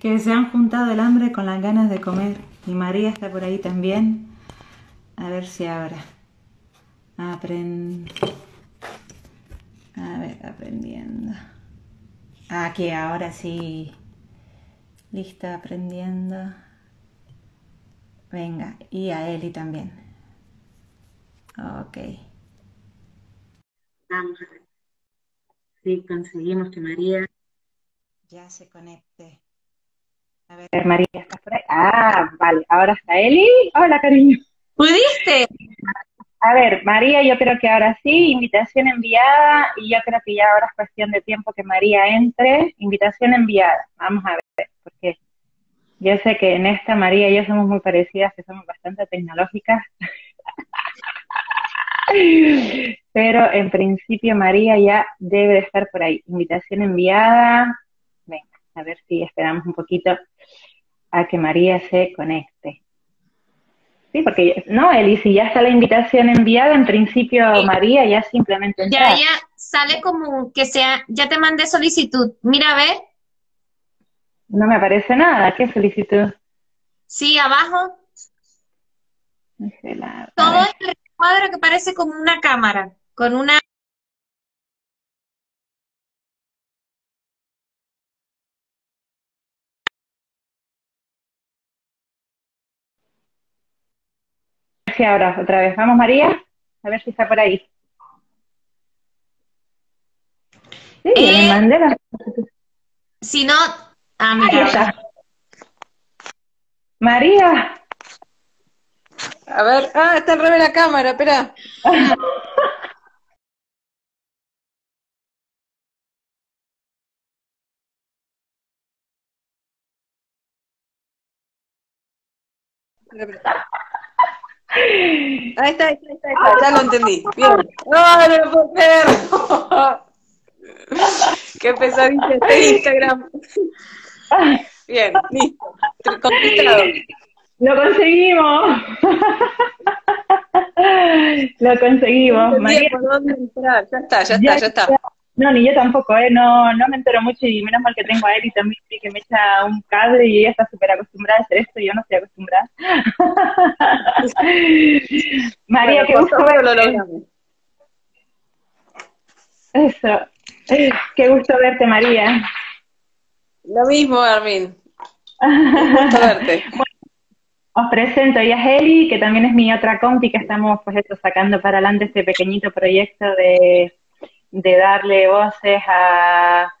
[0.00, 2.36] que se han juntado el hambre con las ganas de comer.
[2.66, 4.28] Y María está por ahí también.
[5.16, 6.04] A ver si ahora.
[7.16, 8.10] Aprend...
[9.96, 11.32] A ver, aprendiendo.
[12.48, 13.92] Aquí, ahora sí.
[15.12, 16.52] Lista, aprendiendo.
[18.32, 19.92] Venga, y a Eli también.
[21.56, 21.98] Ok.
[24.10, 24.62] Vamos a ver.
[25.84, 27.26] Si conseguimos que María
[28.34, 29.40] ya se conecte.
[30.48, 31.60] A ver, María, ¿estás por ahí?
[31.68, 33.46] Ah, vale, ahora está Eli.
[33.74, 34.36] Hola, cariño.
[34.74, 35.46] ¿Pudiste?
[36.40, 40.46] A ver, María, yo creo que ahora sí, invitación enviada, y yo creo que ya
[40.52, 42.74] ahora es cuestión de tiempo que María entre.
[42.78, 43.86] Invitación enviada.
[43.96, 45.16] Vamos a ver, porque
[46.00, 49.80] yo sé que en esta María y yo somos muy parecidas, que somos bastante tecnológicas.
[53.12, 56.20] Pero en principio María ya debe de estar por ahí.
[56.26, 57.78] Invitación enviada.
[58.74, 60.16] A ver si esperamos un poquito
[61.10, 62.82] a que María se conecte.
[64.12, 68.88] Sí, porque, no, Eli, si ya está la invitación enviada, en principio María ya simplemente
[68.90, 69.26] Ya, ya
[69.56, 72.32] sale como que sea, ya te mandé solicitud.
[72.42, 72.96] Mira, a ver.
[74.48, 76.32] No me aparece nada, ¿qué solicitud?
[77.06, 77.98] Sí, abajo.
[80.36, 83.58] Todo el cuadro que parece como una cámara, con una
[95.02, 95.76] ahora, otra vez.
[95.76, 96.40] Vamos, María,
[96.82, 97.66] a ver si está por ahí.
[101.02, 101.96] Sí, eh, mandé
[103.20, 103.54] Si no,
[104.18, 104.94] ah, mira.
[107.00, 107.80] María.
[109.46, 111.54] A ver, ah, está al revés la cámara, espera.
[124.76, 127.24] Ahí está, ahí está, ahí está, ya lo entendí.
[127.36, 127.50] Bien.
[127.86, 129.06] ¡No, no lo puedo creer!
[131.60, 133.30] ¡Qué pesadilla este Instagram!
[134.88, 135.66] Bien, listo.
[136.20, 136.82] Conquistado.
[137.58, 138.82] Lo conseguimos.
[141.60, 142.58] Lo conseguimos.
[142.58, 142.90] María.
[143.00, 143.86] dónde entrar.
[143.90, 144.88] Ya está, ya está, ya está.
[145.36, 146.30] No, ni yo tampoco, ¿eh?
[146.30, 149.18] No, no me entero mucho y menos mal que tengo a Eli también que me
[149.18, 152.18] echa un cable y ella está súper acostumbrada a hacer esto y yo no estoy
[152.18, 152.70] acostumbrada.
[155.66, 156.96] María, qué gusto verte.
[159.72, 160.20] Eso.
[161.16, 162.42] Qué gusto verte, María.
[163.64, 164.72] Lo mismo, Armin.
[165.40, 166.62] Gusto verte.
[167.76, 171.16] os presento, ella es Eli, que también es mi otra compi que estamos pues esto,
[171.16, 173.92] sacando para adelante este pequeñito proyecto de
[174.54, 176.72] de darle voces a,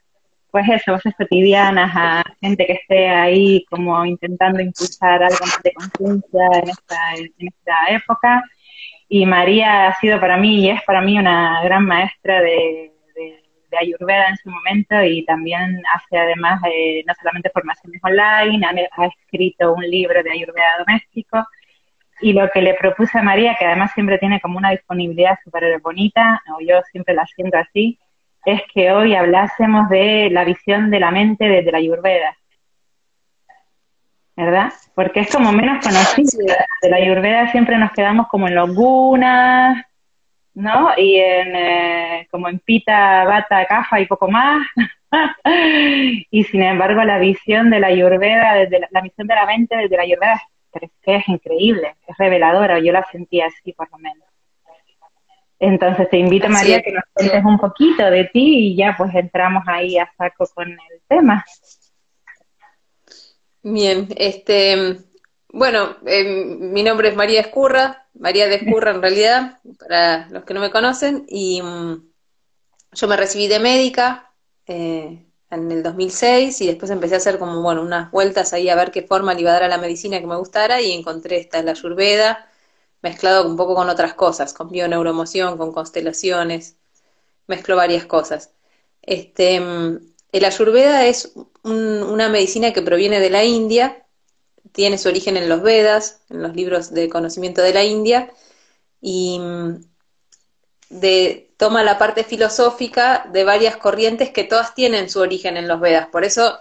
[0.50, 5.72] pues eso, voces cotidianas, a gente que esté ahí como intentando impulsar algo más de
[5.72, 8.44] conciencia en esta, en esta época.
[9.08, 13.40] Y María ha sido para mí y es para mí una gran maestra de, de,
[13.76, 19.06] Ayurveda en su momento y también hace además eh, no solamente formaciones online, ha, ha
[19.06, 21.44] escrito un libro de Ayurveda doméstico
[22.20, 25.80] y lo que le propuse a María, que además siempre tiene como una disponibilidad súper
[25.80, 27.98] bonita, o yo siempre la siento así,
[28.44, 32.36] es que hoy hablásemos de la visión de la mente desde la Ayurveda.
[34.36, 34.72] ¿Verdad?
[34.94, 36.66] Porque es como menos conocida.
[36.82, 39.84] De la Ayurveda siempre nos quedamos como en los gunas,
[40.54, 40.90] ¿no?
[40.96, 44.66] Y en, eh, como en pita, bata, caja y poco más.
[46.30, 49.96] y sin embargo, la visión de la Ayurveda, desde la, visión de la mente desde
[49.96, 50.42] la Ayurveda es
[50.80, 54.28] que es increíble, es reveladora, yo la sentí así por lo menos.
[55.58, 59.64] Entonces te invito, María, que nos cuentes un poquito de ti y ya pues entramos
[59.66, 61.44] ahí a saco con el tema.
[63.62, 64.98] Bien, este,
[65.48, 70.52] bueno, em, mi nombre es María Escurra, María de Escurra en realidad, para los que
[70.52, 72.02] no me conocen, y mm,
[72.92, 74.32] yo me recibí de médica,
[74.66, 75.24] eh,
[75.54, 78.90] en el 2006 y después empecé a hacer como, bueno, unas vueltas ahí a ver
[78.90, 81.62] qué forma le iba a dar a la medicina que me gustara y encontré esta,
[81.62, 82.50] la Ayurveda,
[83.02, 86.76] mezclado un poco con otras cosas, con bioneuromoción, con constelaciones,
[87.46, 88.50] mezclo varias cosas.
[89.02, 94.06] Este, el Ayurveda es una medicina que proviene de la India,
[94.72, 98.32] tiene su origen en los Vedas, en los libros de conocimiento de la India,
[99.00, 99.38] y
[100.88, 105.80] de, toma la parte filosófica de varias corrientes que todas tienen su origen en los
[105.80, 106.08] Vedas.
[106.08, 106.58] Por eso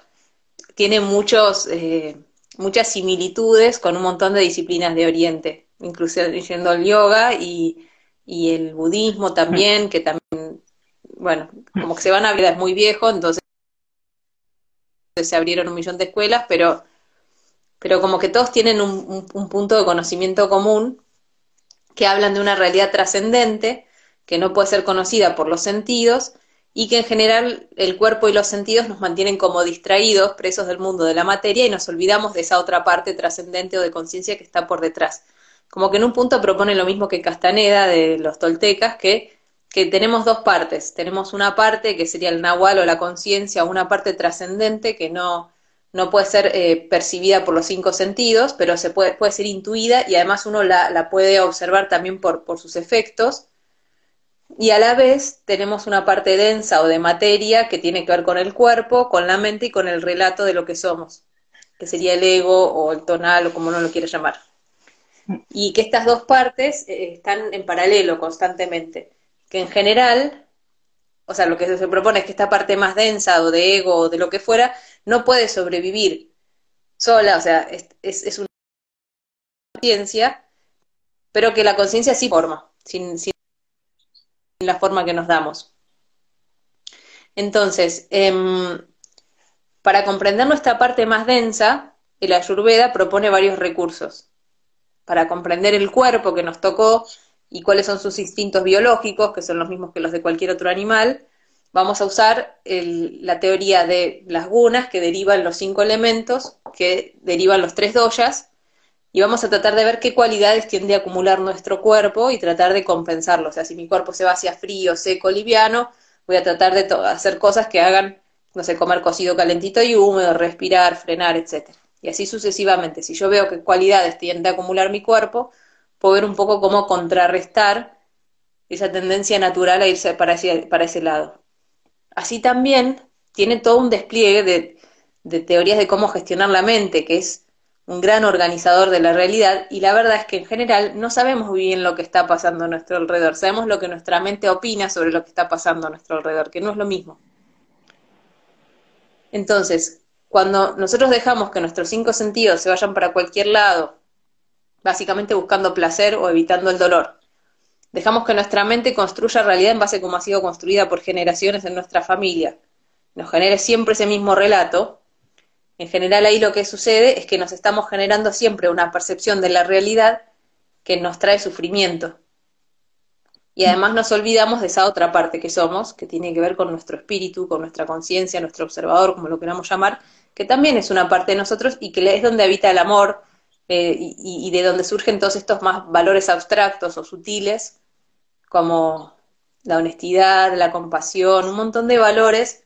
[0.76, 2.18] tiene muchos, eh,
[2.58, 7.88] muchas similitudes con un montón de disciplinas de Oriente, incluyendo el yoga y,
[8.26, 10.64] el budismo también, que también,
[11.18, 13.42] bueno, como que se van a es muy viejo, entonces
[15.22, 16.84] se abrieron un millón de escuelas, pero,
[17.80, 21.02] pero como que todos tienen un punto de conocimiento común
[21.96, 23.88] que hablan de una realidad trascendente
[24.26, 26.34] que no puede ser conocida por los sentidos
[26.74, 30.80] y que en general el cuerpo y los sentidos nos mantienen como distraídos, presos del
[30.80, 34.38] mundo de la materia y nos olvidamos de esa otra parte trascendente o de conciencia
[34.38, 35.24] que está por detrás.
[35.70, 39.40] Como que en un punto propone lo mismo que Castaneda de los toltecas, que,
[39.70, 40.94] que tenemos dos partes.
[40.94, 45.52] Tenemos una parte que sería el nahual o la conciencia, una parte trascendente que no,
[45.92, 50.06] no puede ser eh, percibida por los cinco sentidos, pero se puede, puede ser intuida
[50.10, 53.48] y además uno la, la puede observar también por, por sus efectos
[54.58, 58.24] y a la vez tenemos una parte densa o de materia que tiene que ver
[58.24, 61.24] con el cuerpo, con la mente y con el relato de lo que somos,
[61.80, 64.40] que sería el ego o el tonal o como uno lo quiere llamar.
[65.50, 69.12] Y que estas dos partes eh, están en paralelo constantemente,
[69.50, 70.46] que en general,
[71.26, 73.96] o sea, lo que se propone es que esta parte más densa o de ego
[73.96, 76.34] o de lo que fuera, no puede sobrevivir
[76.98, 78.48] sola, o sea, es, es, una
[79.74, 80.46] conciencia,
[81.32, 83.33] pero que la conciencia sí forma, sin, sin
[84.66, 85.74] la forma que nos damos.
[87.36, 88.80] Entonces, em,
[89.82, 94.30] para comprender nuestra parte más densa, el Ayurveda propone varios recursos.
[95.06, 97.06] Para comprender el cuerpo que nos tocó
[97.50, 100.70] y cuáles son sus instintos biológicos, que son los mismos que los de cualquier otro
[100.70, 101.28] animal,
[101.74, 107.62] vamos a usar la teoría de las gunas, que derivan los cinco elementos, que derivan
[107.62, 108.53] los tres doyas,
[109.14, 112.74] y vamos a tratar de ver qué cualidades tiende a acumular nuestro cuerpo y tratar
[112.74, 113.50] de compensarlo.
[113.50, 115.92] O sea, si mi cuerpo se va hacia frío, seco, liviano,
[116.28, 118.22] voy a tratar de hacer cosas que hagan,
[118.56, 121.78] no sé, comer cocido calentito y húmedo, respirar, frenar, etcétera.
[122.02, 123.04] Y así sucesivamente.
[123.04, 125.52] Si yo veo qué cualidades tiende a acumular mi cuerpo,
[126.00, 128.00] puedo ver un poco cómo contrarrestar
[128.70, 131.44] esa tendencia natural a irse para ese, para ese lado.
[132.16, 133.02] Así también
[133.34, 134.78] tiene todo un despliegue de,
[135.24, 137.43] de teorías de cómo gestionar la mente, que es
[137.86, 141.52] un gran organizador de la realidad y la verdad es que en general no sabemos
[141.52, 145.12] bien lo que está pasando a nuestro alrededor, sabemos lo que nuestra mente opina sobre
[145.12, 147.20] lo que está pasando a nuestro alrededor, que no es lo mismo.
[149.32, 153.98] Entonces, cuando nosotros dejamos que nuestros cinco sentidos se vayan para cualquier lado,
[154.82, 157.20] básicamente buscando placer o evitando el dolor,
[157.92, 161.66] dejamos que nuestra mente construya realidad en base a cómo ha sido construida por generaciones
[161.66, 162.58] en nuestra familia,
[163.16, 165.03] nos genere siempre ese mismo relato,
[165.84, 169.50] en general ahí lo que sucede es que nos estamos generando siempre una percepción de
[169.50, 170.22] la realidad
[170.84, 172.20] que nos trae sufrimiento.
[173.54, 176.72] Y además nos olvidamos de esa otra parte que somos, que tiene que ver con
[176.72, 180.00] nuestro espíritu, con nuestra conciencia, nuestro observador, como lo queramos llamar,
[180.34, 183.22] que también es una parte de nosotros y que es donde habita el amor
[183.68, 187.82] eh, y, y, de donde surgen todos estos más valores abstractos o sutiles,
[188.48, 189.18] como
[189.64, 192.63] la honestidad, la compasión, un montón de valores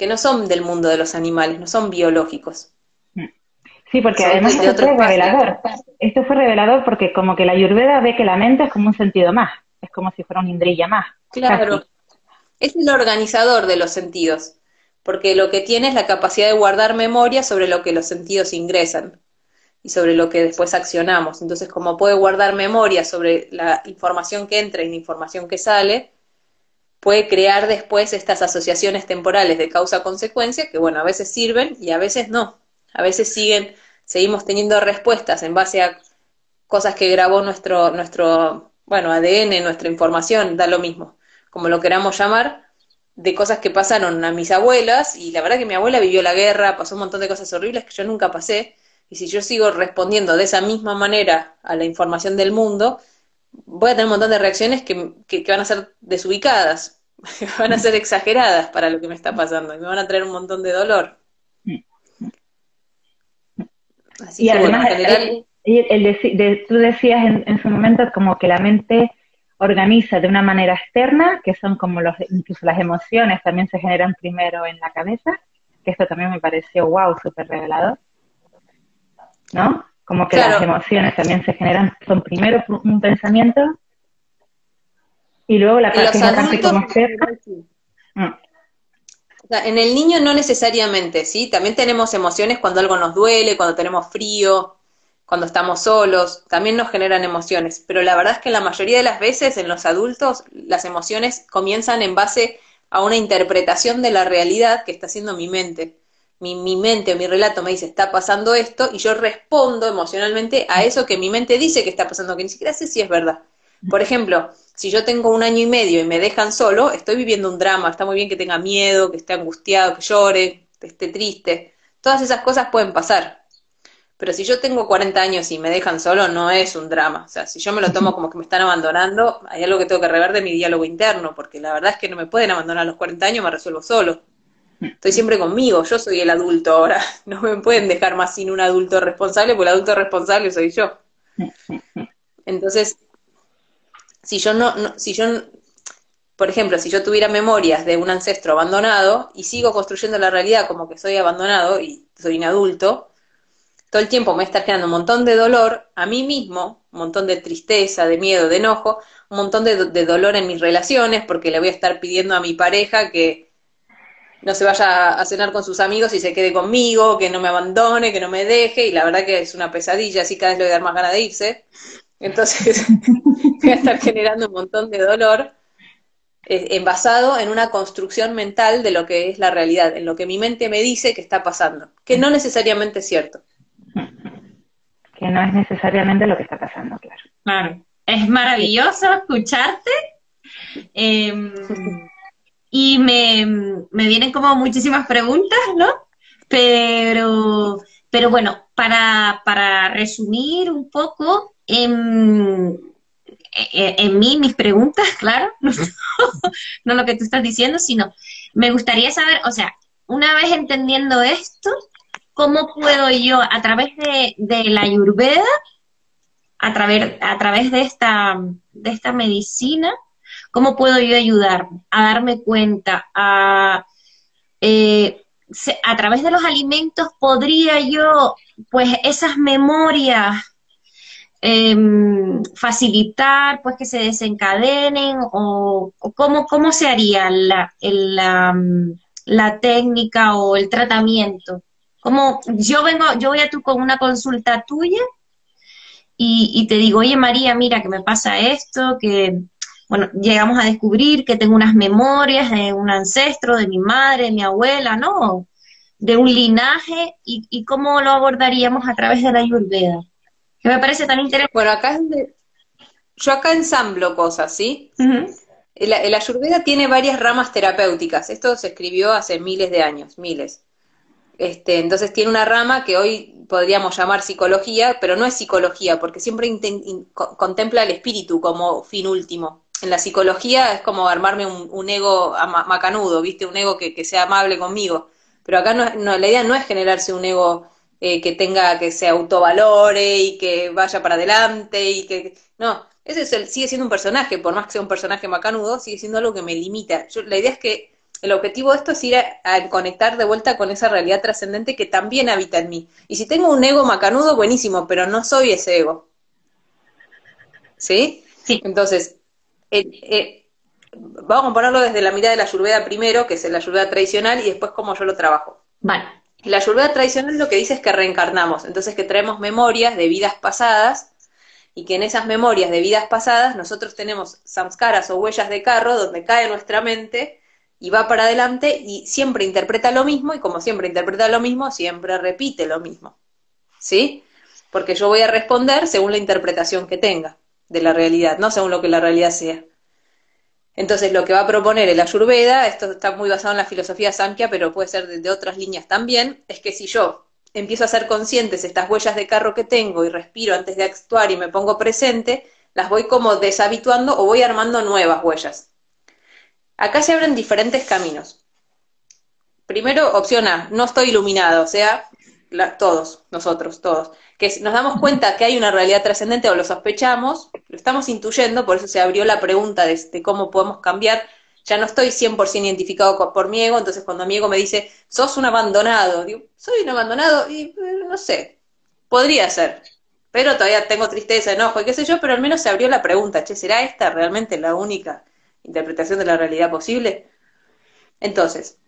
[0.00, 2.72] que no son del mundo de los animales, no son biológicos.
[3.92, 5.58] Sí, porque además esto fue revelador.
[5.98, 8.96] Esto fue revelador porque como que la ayurveda ve que la mente es como un
[8.96, 9.50] sentido más,
[9.82, 11.04] es como si fuera un indrilla más.
[11.30, 11.84] Claro,
[12.60, 14.54] es el organizador de los sentidos,
[15.02, 18.54] porque lo que tiene es la capacidad de guardar memoria sobre lo que los sentidos
[18.54, 19.20] ingresan
[19.82, 21.42] y sobre lo que después accionamos.
[21.42, 26.10] Entonces, como puede guardar memoria sobre la información que entra y la información que sale,
[27.00, 31.98] puede crear después estas asociaciones temporales de causa-consecuencia que, bueno, a veces sirven y a
[31.98, 32.60] veces no.
[32.92, 33.74] A veces siguen,
[34.04, 36.00] seguimos teniendo respuestas en base a
[36.66, 41.16] cosas que grabó nuestro, nuestro, bueno, ADN, nuestra información, da lo mismo,
[41.50, 42.70] como lo queramos llamar,
[43.16, 46.34] de cosas que pasaron a mis abuelas, y la verdad que mi abuela vivió la
[46.34, 48.76] guerra, pasó un montón de cosas horribles que yo nunca pasé,
[49.08, 53.00] y si yo sigo respondiendo de esa misma manera a la información del mundo,
[53.52, 56.99] voy a tener un montón de reacciones que, que, van a ser desubicadas,
[57.58, 60.24] van a ser exageradas para lo que me está pasando y me van a traer
[60.24, 61.18] un montón de dolor.
[64.26, 65.46] Así y además, general...
[65.64, 69.10] el, tú decías en, en, su momento como que la mente
[69.56, 74.14] organiza de una manera externa, que son como los, incluso las emociones también se generan
[74.20, 75.38] primero en la cabeza,
[75.84, 77.98] que esto también me pareció wow, súper revelador.
[79.52, 79.84] ¿No?
[80.04, 83.78] Como que las emociones también se generan, son primero un pensamiento
[85.50, 86.86] y luego la parte, como
[88.14, 88.34] mm.
[89.50, 91.50] en el niño no necesariamente, ¿sí?
[91.50, 94.76] También tenemos emociones cuando algo nos duele, cuando tenemos frío,
[95.26, 97.82] cuando estamos solos, también nos generan emociones.
[97.84, 101.46] Pero la verdad es que la mayoría de las veces en los adultos las emociones
[101.50, 105.96] comienzan en base a una interpretación de la realidad que está haciendo mi mente
[106.38, 110.64] mi, mi mente o mi relato me dice está pasando esto y yo respondo emocionalmente
[110.68, 113.08] a eso que mi mente dice que está pasando, que ni siquiera sé si es
[113.08, 113.40] verdad.
[113.88, 114.50] Por ejemplo,
[114.80, 117.90] si yo tengo un año y medio y me dejan solo, estoy viviendo un drama,
[117.90, 122.22] está muy bien que tenga miedo, que esté angustiado, que llore, que esté triste, Todas
[122.22, 123.44] esas cosas pueden pasar.
[124.16, 127.24] Pero si yo tengo 40 años y me dejan solo, no es un drama.
[127.26, 129.84] O sea, si yo me lo tomo como que me están abandonando, hay algo que
[129.84, 132.50] tengo que rever de mi diálogo interno, porque la verdad es que no me pueden
[132.50, 134.22] abandonar a los 40 años, me resuelvo solo.
[134.80, 137.02] Estoy siempre conmigo, yo soy el adulto ahora.
[137.26, 140.96] No me pueden dejar más sin un adulto responsable, porque el adulto responsable soy yo.
[142.46, 142.96] Entonces,
[144.30, 145.26] si yo no, si yo
[146.36, 150.68] por ejemplo, si yo tuviera memorias de un ancestro abandonado y sigo construyendo la realidad
[150.68, 153.10] como que soy abandonado y soy un adulto,
[153.90, 157.00] todo el tiempo me va estar generando un montón de dolor a mí mismo, un
[157.00, 161.50] montón de tristeza, de miedo, de enojo, un montón de, dolor en mis relaciones porque
[161.50, 163.52] le voy a estar pidiendo a mi pareja que
[164.42, 167.48] no se vaya a cenar con sus amigos y se quede conmigo, que no me
[167.48, 170.58] abandone, que no me deje, y la verdad que es una pesadilla, así cada vez
[170.60, 171.64] le voy a dar más ganas de irse.
[172.20, 172.86] Entonces
[173.62, 175.52] voy a estar generando un montón de dolor
[176.46, 180.26] eh, basado en una construcción mental de lo que es la realidad, en lo que
[180.26, 183.42] mi mente me dice que está pasando, que no necesariamente es cierto.
[185.14, 187.20] Que no es necesariamente lo que está pasando, claro.
[187.44, 187.86] Claro.
[188.06, 189.90] Es maravilloso escucharte.
[190.94, 191.52] Em,
[192.70, 193.46] y me,
[193.90, 195.86] me, vienen como muchísimas preguntas, ¿no?
[196.48, 202.72] Pero, pero bueno, para, para resumir un poco, em,
[203.52, 205.52] eh, en mí mis preguntas, claro,
[206.84, 208.12] no, lo que tú estás diciendo, sino
[208.54, 209.74] me gustaría saber, o sea,
[210.06, 211.70] una vez entendiendo esto,
[212.32, 215.44] ¿cómo puedo yo, a través de, la ayurveda,
[216.58, 218.40] a través, a través de, esta,
[218.72, 219.92] de esta medicina,
[220.50, 223.86] cómo puedo yo ayudarme a darme cuenta, a,
[224.60, 225.22] eh,
[225.82, 228.36] a través de los alimentos podría yo,
[228.70, 230.49] pues esas memorias
[231.42, 238.54] Em, facilitar pues que se desencadenen o, cómo, cómo se haría la, la,
[239.24, 241.62] la, técnica o el tratamiento?
[242.00, 245.00] Como yo vengo, yo voy a tú con una consulta tuya
[246.16, 249.40] y, y te digo, oye María, mira que me pasa esto, que
[249.88, 254.32] bueno, llegamos a descubrir que tengo unas memorias de un ancestro, de mi madre, de
[254.32, 255.48] mi abuela, ¿no?
[255.98, 260.02] De un linaje y, y cómo lo abordaríamos a través de la Ayurveda
[260.60, 261.52] que me parece tan interesante.
[261.52, 261.98] Bueno, acá
[263.16, 264.92] yo acá ensamblo cosas, ¿sí?
[265.74, 268.30] el, Ayurveda tiene varias ramas terapéuticas.
[268.30, 270.62] Esto se escribió hace miles de años, miles.
[271.38, 276.20] Este, entonces tiene una rama que hoy podríamos llamar psicología, pero no es psicología, porque
[276.20, 276.50] siempre
[277.14, 279.64] contempla el espíritu como fin último.
[279.80, 282.36] En la psicología es como armarme un, ego
[282.66, 283.46] macanudo, ¿viste?
[283.46, 285.08] Un ego que, sea amable conmigo.
[285.42, 287.66] Pero acá no, la idea no es generarse un ego
[288.00, 292.34] eh, que tenga, que se autovalore y que vaya para adelante y que...
[292.58, 295.78] No, ese es el, sigue siendo un personaje, por más que sea un personaje macanudo,
[295.78, 297.08] sigue siendo algo que me limita.
[297.08, 297.90] Yo, la idea es que
[298.22, 301.86] el objetivo de esto es ir a, conectar de vuelta con esa realidad trascendente que
[301.86, 302.88] también habita en mí.
[303.08, 306.08] Y si tengo un ego macanudo, buenísimo, pero no soy ese ego.
[307.76, 308.24] ¿Sí?
[308.44, 308.60] Sí.
[308.64, 309.16] Entonces,
[309.70, 310.46] eh,
[310.94, 314.40] vamos a ponerlo desde la mirada de la ayurveda primero, que es la ayurveda tradicional,
[314.40, 315.64] y después cómo yo lo trabajo.
[315.80, 316.19] Vale.
[316.44, 320.34] La ayurveda tradicional lo que dice es que reencarnamos, entonces que traemos memorias de vidas
[320.34, 321.12] pasadas
[321.74, 325.96] y que en esas memorias de vidas pasadas nosotros tenemos samskaras o huellas de carro
[325.96, 327.40] donde cae nuestra mente
[327.78, 331.70] y va para adelante y siempre interpreta lo mismo y como siempre interpreta lo mismo,
[331.70, 333.18] siempre repite lo mismo.
[333.78, 334.24] ¿Sí?
[334.70, 338.70] Porque yo voy a responder según la interpretación que tenga de la realidad, no según
[338.70, 339.64] lo que la realidad sea.
[340.76, 344.12] Entonces, lo que va a proponer el Ayurveda, esto está muy basado en la filosofía
[344.12, 348.06] Samkhya, pero puede ser de, otras líneas también, es que si yo empiezo a ser
[348.06, 351.76] conscientes estas huellas de carro que tengo y respiro antes de actuar y me pongo
[351.76, 355.70] presente, las voy como deshabituando o voy armando nuevas huellas.
[356.76, 358.44] Acá se abren diferentes caminos.
[359.66, 362.08] Primero, opción A, no estoy iluminado, o sea,
[362.78, 367.50] todos, nosotros, todos que nos damos cuenta que hay una realidad trascendente o lo sospechamos,
[367.68, 371.22] lo estamos intuyendo, por eso se abrió la pregunta de, cómo podemos cambiar.
[371.66, 375.36] Ya no estoy 100% identificado por mi ego, entonces cuando mi ego me dice, sos
[375.36, 378.58] un abandonado, digo, soy un abandonado y eh, no sé,
[379.10, 379.82] podría ser,
[380.30, 383.02] pero todavía tengo tristeza, enojo y qué sé yo, pero al menos se abrió la
[383.02, 385.24] pregunta, che, ¿será esta realmente la única
[385.64, 387.30] interpretación de la realidad posible?
[388.20, 388.78] Entonces,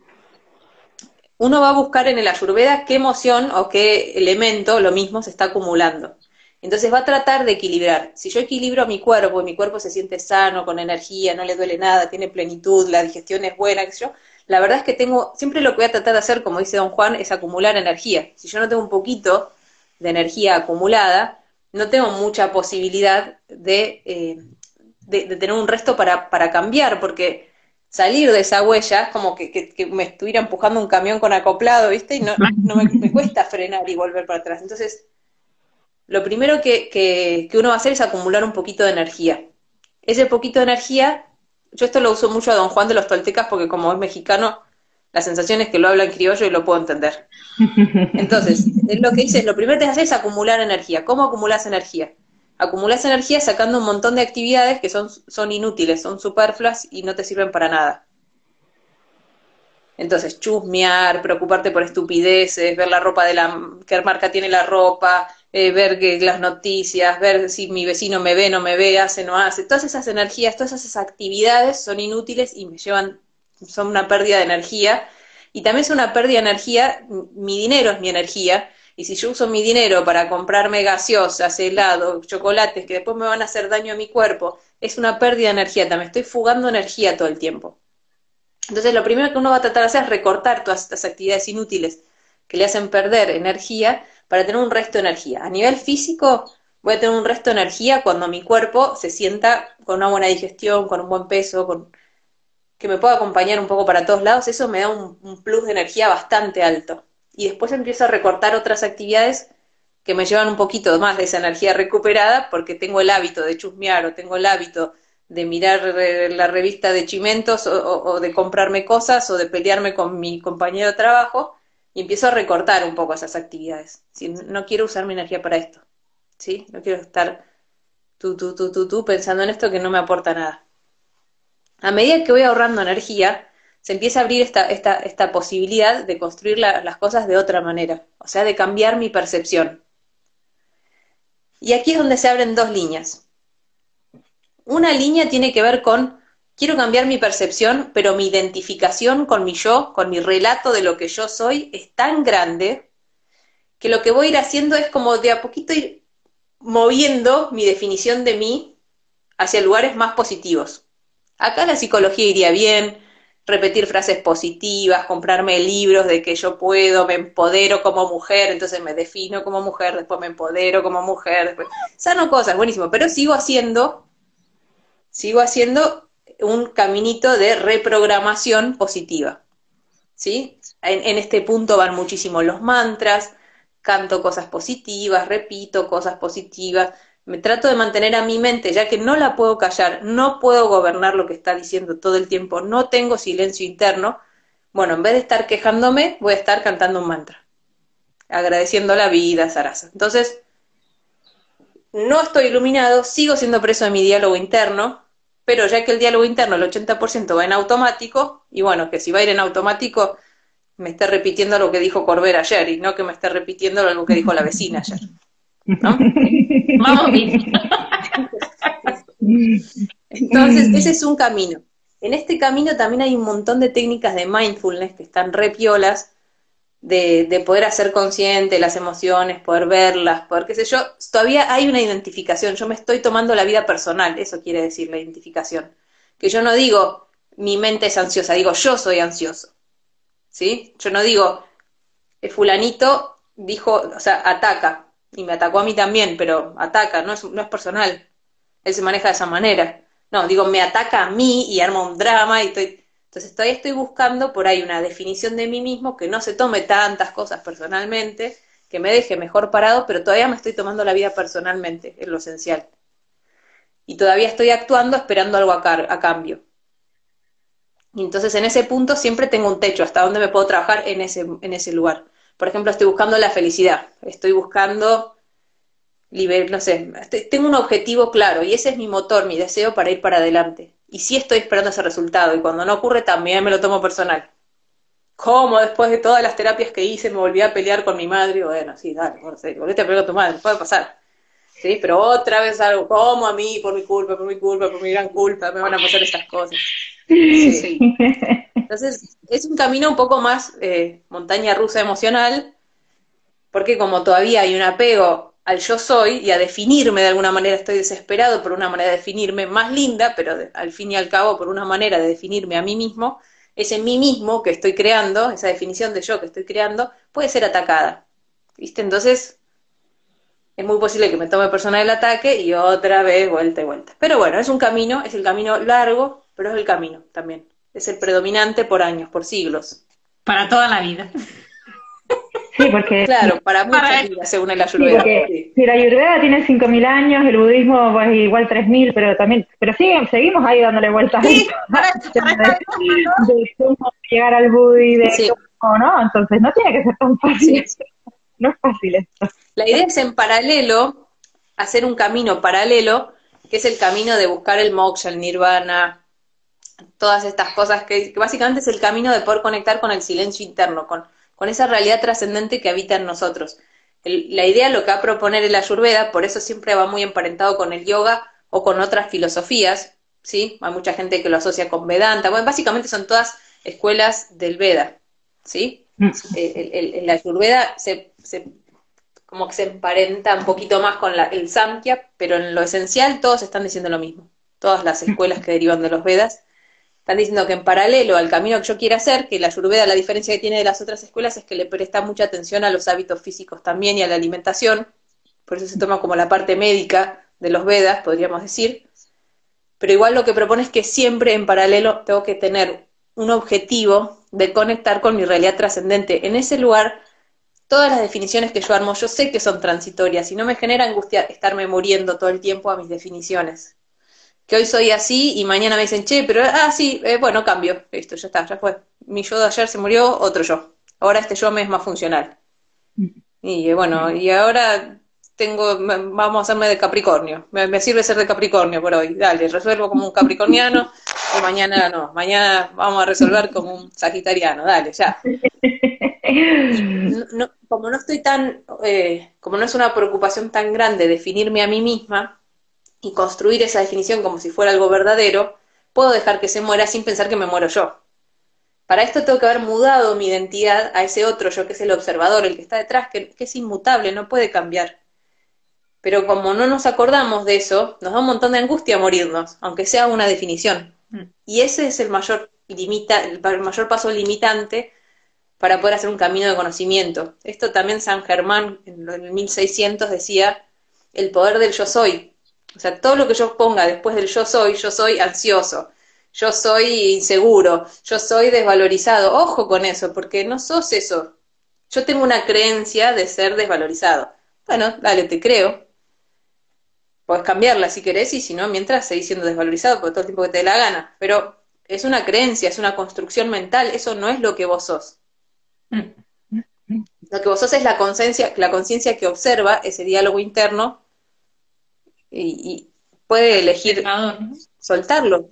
[1.42, 5.30] uno va a buscar en el ayurveda qué emoción o qué elemento, lo mismo, se
[5.30, 6.16] está acumulando.
[6.60, 8.12] Entonces va a tratar de equilibrar.
[8.14, 11.56] Si yo equilibro mi cuerpo y mi cuerpo se siente sano, con energía, no le
[11.56, 14.12] duele nada, tiene plenitud, la digestión es buena, sé yo,
[14.46, 16.76] la verdad es que tengo, siempre lo que voy a tratar de hacer, como dice
[16.76, 18.30] don Juan, es acumular energía.
[18.36, 19.50] Si yo no tengo un poquito
[19.98, 24.38] de energía acumulada, no tengo mucha posibilidad de, eh,
[25.10, 27.51] tener un resto para cambiar, porque
[27.92, 32.16] salir de esa huella, como que, me estuviera empujando un camión con acoplado, ¿viste?
[32.16, 34.62] Y no, no me, cuesta frenar y volver para atrás.
[34.62, 35.04] Entonces,
[36.06, 39.44] lo primero que, que, uno va a hacer es acumular un poquito de energía.
[40.00, 41.26] Ese poquito de energía,
[41.70, 44.60] yo esto lo uso mucho a don Juan de los Toltecas porque como es mexicano,
[45.12, 47.28] la sensación es que lo habla en criollo y lo puedo entender.
[48.14, 48.68] Entonces,
[49.00, 51.04] lo que dice es, lo primero que hacer es acumular energía.
[51.04, 52.14] ¿Cómo acumulas energía?
[52.58, 57.14] Acumulas energía sacando un montón de actividades que son, son inútiles, son superfluas y no
[57.14, 58.06] te sirven para nada.
[59.98, 65.28] Entonces, chusmear, preocuparte por estupideces, ver la ropa de la, qué marca tiene la ropa,
[65.52, 69.22] eh, ver que, las noticias, ver si mi vecino me ve, no me ve, hace,
[69.24, 69.64] no hace.
[69.64, 73.20] Todas esas energías, todas esas actividades son inútiles y me llevan,
[73.66, 75.08] son una pérdida de energía.
[75.52, 79.30] Y también es una pérdida de energía, mi dinero es mi energía, y si yo
[79.30, 83.94] uso mi dinero para comprarme gaseosas, helados, chocolates que después me van a hacer daño
[83.94, 87.78] a mi cuerpo, es una pérdida de energía, también estoy fugando energía todo el tiempo.
[88.68, 91.48] Entonces lo primero que uno va a tratar de hacer es recortar todas estas actividades
[91.48, 92.00] inútiles
[92.46, 95.44] que le hacen perder energía para tener un resto de energía.
[95.44, 99.76] A nivel físico, voy a tener un resto de energía cuando mi cuerpo se sienta
[99.84, 101.92] con una buena digestión, con un buen peso, con
[102.78, 105.72] que me pueda acompañar un poco para todos lados, eso me da un plus de
[105.72, 109.48] energía bastante alto y después empiezo a recortar otras actividades
[110.02, 113.56] que me llevan un poquito más de esa energía recuperada porque tengo el hábito de
[113.56, 114.94] chusmear o tengo el hábito
[115.28, 120.20] de mirar eh, la revista de chimentos o, de comprarme cosas o de pelearme con
[120.20, 121.56] mi compañero de trabajo
[121.94, 124.04] y empiezo a recortar un poco esas actividades.
[124.12, 125.80] Si no quiero usar mi energía para esto,
[126.38, 126.66] ¿sí?
[126.70, 127.44] No quiero estar
[128.18, 130.66] tú, tú, tú, tú, tú pensando en esto que no me aporta nada.
[131.80, 133.48] A medida que voy ahorrando energía,
[133.82, 138.06] se empieza a abrir esta, esta, esta posibilidad de construir las cosas de otra manera,
[138.18, 139.82] o sea, de cambiar mi percepción.
[141.60, 143.28] Y aquí es donde se abren dos líneas.
[144.64, 146.20] Una línea tiene que ver con,
[146.54, 150.96] quiero cambiar mi percepción, pero mi identificación con mi yo, con mi relato de lo
[150.96, 152.92] que yo soy, es tan grande
[153.80, 156.04] que lo que voy a ir haciendo es como de a poquito ir
[156.60, 158.78] moviendo mi definición de mí
[159.38, 160.84] hacia lugares más positivos.
[161.36, 163.02] Acá la psicología iría bien,
[163.46, 168.94] repetir frases positivas, comprarme libros de que yo puedo, me empodero como mujer, entonces me
[168.94, 174.06] defino como mujer, después me empodero como mujer, después sano cosas, buenísimo, pero sigo haciendo,
[175.10, 176.08] sigo haciendo
[176.40, 179.42] un caminito de reprogramación positiva.
[180.14, 180.60] ¿Sí?
[180.82, 183.32] En, en este punto van muchísimo los mantras,
[183.80, 186.94] canto cosas positivas, repito cosas positivas,
[187.24, 190.68] me trato de mantener a mi mente, ya que no la puedo callar, no puedo
[190.68, 194.18] gobernar lo que está diciendo todo el tiempo, no tengo silencio interno,
[194.72, 197.44] bueno, en vez de estar quejándome, voy a estar cantando un mantra,
[198.28, 199.90] agradeciendo la vida, Sarasa.
[199.92, 200.40] Entonces,
[201.92, 205.02] no estoy iluminado, sigo siendo preso de mi diálogo interno,
[205.44, 209.12] pero ya que el diálogo interno, el 80% va en automático, y bueno, que si
[209.12, 210.16] va a ir en automático,
[210.78, 214.06] me esté repitiendo lo que dijo Corber ayer, y no que me esté repitiendo lo
[214.06, 214.98] que dijo la vecina ayer.
[215.64, 215.98] ¿no?
[216.78, 217.52] Vamos bien.
[220.10, 221.62] Entonces, ese es un camino.
[222.00, 226.12] En este camino también hay un montón de técnicas de mindfulness que están repiolas,
[226.80, 230.78] de, de poder hacer consciente las emociones, poder verlas, poder qué sé yo.
[231.12, 234.98] Todavía hay una identificación, yo me estoy tomando la vida personal, eso quiere decir la
[234.98, 235.70] identificación.
[236.18, 239.54] Que yo no digo, mi mente es ansiosa, digo, yo soy ansioso.
[240.28, 240.74] ¿Sí?
[240.78, 241.44] Yo no digo,
[242.20, 247.12] el fulanito dijo, o sea, ataca, y me atacó a mí también, pero ataca, no
[247.12, 248.08] es, no es personal.
[248.64, 249.86] Él se maneja de esa manera.
[250.10, 252.84] No, digo, me ataca a mí y arma un drama y estoy...
[253.06, 256.62] Entonces todavía estoy buscando por ahí una definición de mí mismo que no se tome
[256.62, 258.38] tantas cosas personalmente,
[258.70, 262.16] que me deje mejor parado, pero todavía me estoy tomando la vida personalmente, es lo
[262.18, 262.68] esencial.
[263.86, 266.42] Y todavía estoy actuando esperando algo a, a cambio.
[267.94, 271.00] Y entonces en ese punto siempre tengo un techo, hasta dónde me puedo trabajar en
[271.00, 272.04] ese, en ese lugar.
[272.42, 275.14] Por ejemplo, estoy buscando la felicidad, estoy buscando,
[276.10, 276.92] no sé,
[277.30, 280.74] tengo un objetivo claro y ese es mi motor, mi deseo para ir para adelante.
[280.88, 284.28] Y sí estoy esperando ese resultado y cuando no ocurre también me lo tomo personal.
[285.14, 288.42] ¿Cómo después de todas las terapias que hice me volví a pelear con mi madre?
[288.42, 290.98] Bueno, sí, dale, volviste a pelear con tu madre, puede pasar.
[291.62, 291.78] ¿Sí?
[291.80, 294.90] Pero otra vez algo, ¿cómo a mí, por mi culpa, por mi culpa, por mi
[294.90, 296.58] gran culpa, me van a pasar estas cosas?
[297.06, 297.78] Sí.
[298.56, 302.56] Entonces, es un camino un poco más eh, montaña rusa emocional,
[303.52, 307.54] porque como todavía hay un apego al yo soy y a definirme de alguna manera,
[307.54, 311.38] estoy desesperado por una manera de definirme más linda, pero al fin y al cabo
[311.38, 313.20] por una manera de definirme a mí mismo,
[313.54, 317.44] ese mí mismo que estoy creando, esa definición de yo que estoy creando, puede ser
[317.44, 318.06] atacada.
[318.56, 318.82] ¿Viste?
[318.82, 319.38] Entonces,
[320.56, 323.92] es muy posible que me tome personal el ataque y otra vez vuelta y vuelta.
[323.98, 327.46] Pero bueno, es un camino, es el camino largo, pero es el camino también.
[327.74, 329.86] es el predominante por años, por siglos.
[330.24, 331.08] Para toda la vida.
[332.56, 333.04] Sí, porque...
[333.06, 335.02] Claro, para muchas vidas, según el Ayurveda.
[335.02, 339.48] Sí, Si la Ayurveda tiene 5.000 años, el budismo pues igual 3.000, pero también...
[339.58, 341.48] Pero siguen, seguimos ahí dándole vueltas Sí,
[342.14, 345.30] de, de cómo llegar al budismo, de Sí.
[345.56, 347.64] cómo no, entonces no tiene que ser tan fácil.
[348.38, 349.28] No es fácil esto.
[349.54, 351.08] La idea es en paralelo,
[351.56, 353.12] hacer un camino paralelo,
[353.50, 356.06] que es el camino de buscar el moksha, el nirvana,
[356.98, 360.46] todas estas cosas que, que básicamente es el camino de poder conectar con el silencio
[360.46, 361.04] interno, con,
[361.36, 363.58] con esa realidad trascendente que habita en nosotros.
[364.04, 367.02] El- la idea, lo que va a proponer el Ayurveda, por eso siempre va muy
[367.02, 370.58] emparentado con el yoga o con otras filosofías, ¿sí?
[370.60, 374.98] Hay mucha gente que lo asocia con Vedanta, bueno, básicamente son todas escuelas del Veda,
[375.44, 375.86] ¿sí?
[376.32, 378.46] Eh, el, el- el Ayurveda se, se-
[379.32, 383.18] como que se emparenta un poquito más con la- el Samkhya, pero en lo esencial
[383.22, 384.28] todos están diciendo lo mismo.
[384.58, 386.40] Todas las escuelas que derivan de los Vedas
[386.98, 389.94] están diciendo que en paralelo al camino que yo quiero hacer, que la Ayurveda, la
[389.94, 392.88] diferencia que tiene de las otras escuelas es que le presta mucha atención a los
[392.88, 394.86] hábitos físicos también y a la alimentación,
[395.46, 398.86] por eso se toma como la parte médica de los Vedas, podríamos decir.
[399.78, 404.18] Pero igual lo que propone es que siempre en paralelo tengo que tener un objetivo
[404.30, 406.26] de conectar con mi realidad trascendente.
[406.26, 407.00] En ese lugar,
[407.68, 410.84] todas las definiciones que yo armo, yo sé que son transitorias y no me genera
[410.84, 413.76] angustia estarme muriendo todo el tiempo a mis definiciones.
[414.46, 417.84] Que hoy soy así y mañana me dicen, che, pero, ah, sí, eh, bueno, cambio,
[417.90, 418.76] listo, ya está, ya fue.
[419.06, 420.74] Mi yo de ayer se murió, otro yo.
[421.00, 422.38] Ahora este yo me es más funcional.
[423.42, 425.00] Y eh, bueno, y ahora
[425.34, 427.48] tengo, vamos a hacerme de Capricornio.
[427.50, 429.14] Me, me sirve ser de Capricornio por hoy.
[429.14, 430.92] Dale, resuelvo como un capricorniano
[431.38, 432.12] y mañana no.
[432.12, 434.64] Mañana vamos a resolver como un sagitariano.
[434.64, 435.20] Dale, ya.
[437.32, 441.66] No- como no estoy tan, eh, como no es una preocupación tan grande definirme a
[441.66, 442.40] mí misma
[443.00, 445.56] y construir esa definición como si fuera algo verdadero,
[445.92, 447.98] puedo dejar que se muera sin pensar que me muero yo.
[448.86, 451.92] Para esto tengo que haber mudado mi identidad a ese otro yo que es el
[451.92, 455.00] observador, el que está detrás, que, que es inmutable, no puede cambiar.
[456.00, 459.86] Pero como no nos acordamos de eso, nos da un montón de angustia morirnos, aunque
[459.86, 460.94] sea una definición.
[461.10, 461.22] Mm.
[461.46, 464.92] Y ese es el mayor, limita, el mayor paso limitante
[465.62, 467.36] para poder hacer un camino de conocimiento.
[467.44, 470.68] Esto también San Germán en el 1600 decía
[471.12, 472.36] el poder del yo soy.
[472.74, 475.92] O sea, todo lo que yo ponga después del yo soy, yo soy ansioso,
[476.32, 479.36] yo soy inseguro, yo soy desvalorizado.
[479.36, 481.36] Ojo con eso, porque no sos eso.
[481.90, 484.32] Yo tengo una creencia de ser desvalorizado.
[484.66, 485.86] Bueno, dale, te creo.
[487.24, 490.42] Podés cambiarla si querés y si no, mientras seguís siendo desvalorizado por todo el tiempo
[490.42, 491.16] que te dé la gana.
[491.20, 495.20] Pero es una creencia, es una construcción mental, eso no es lo que vos sos.
[495.92, 501.02] Lo que vos sos es la conciencia, la conciencia que observa ese diálogo interno
[502.30, 502.92] y, y
[503.26, 504.38] puede elegir ¿no?
[504.78, 505.50] soltarlo.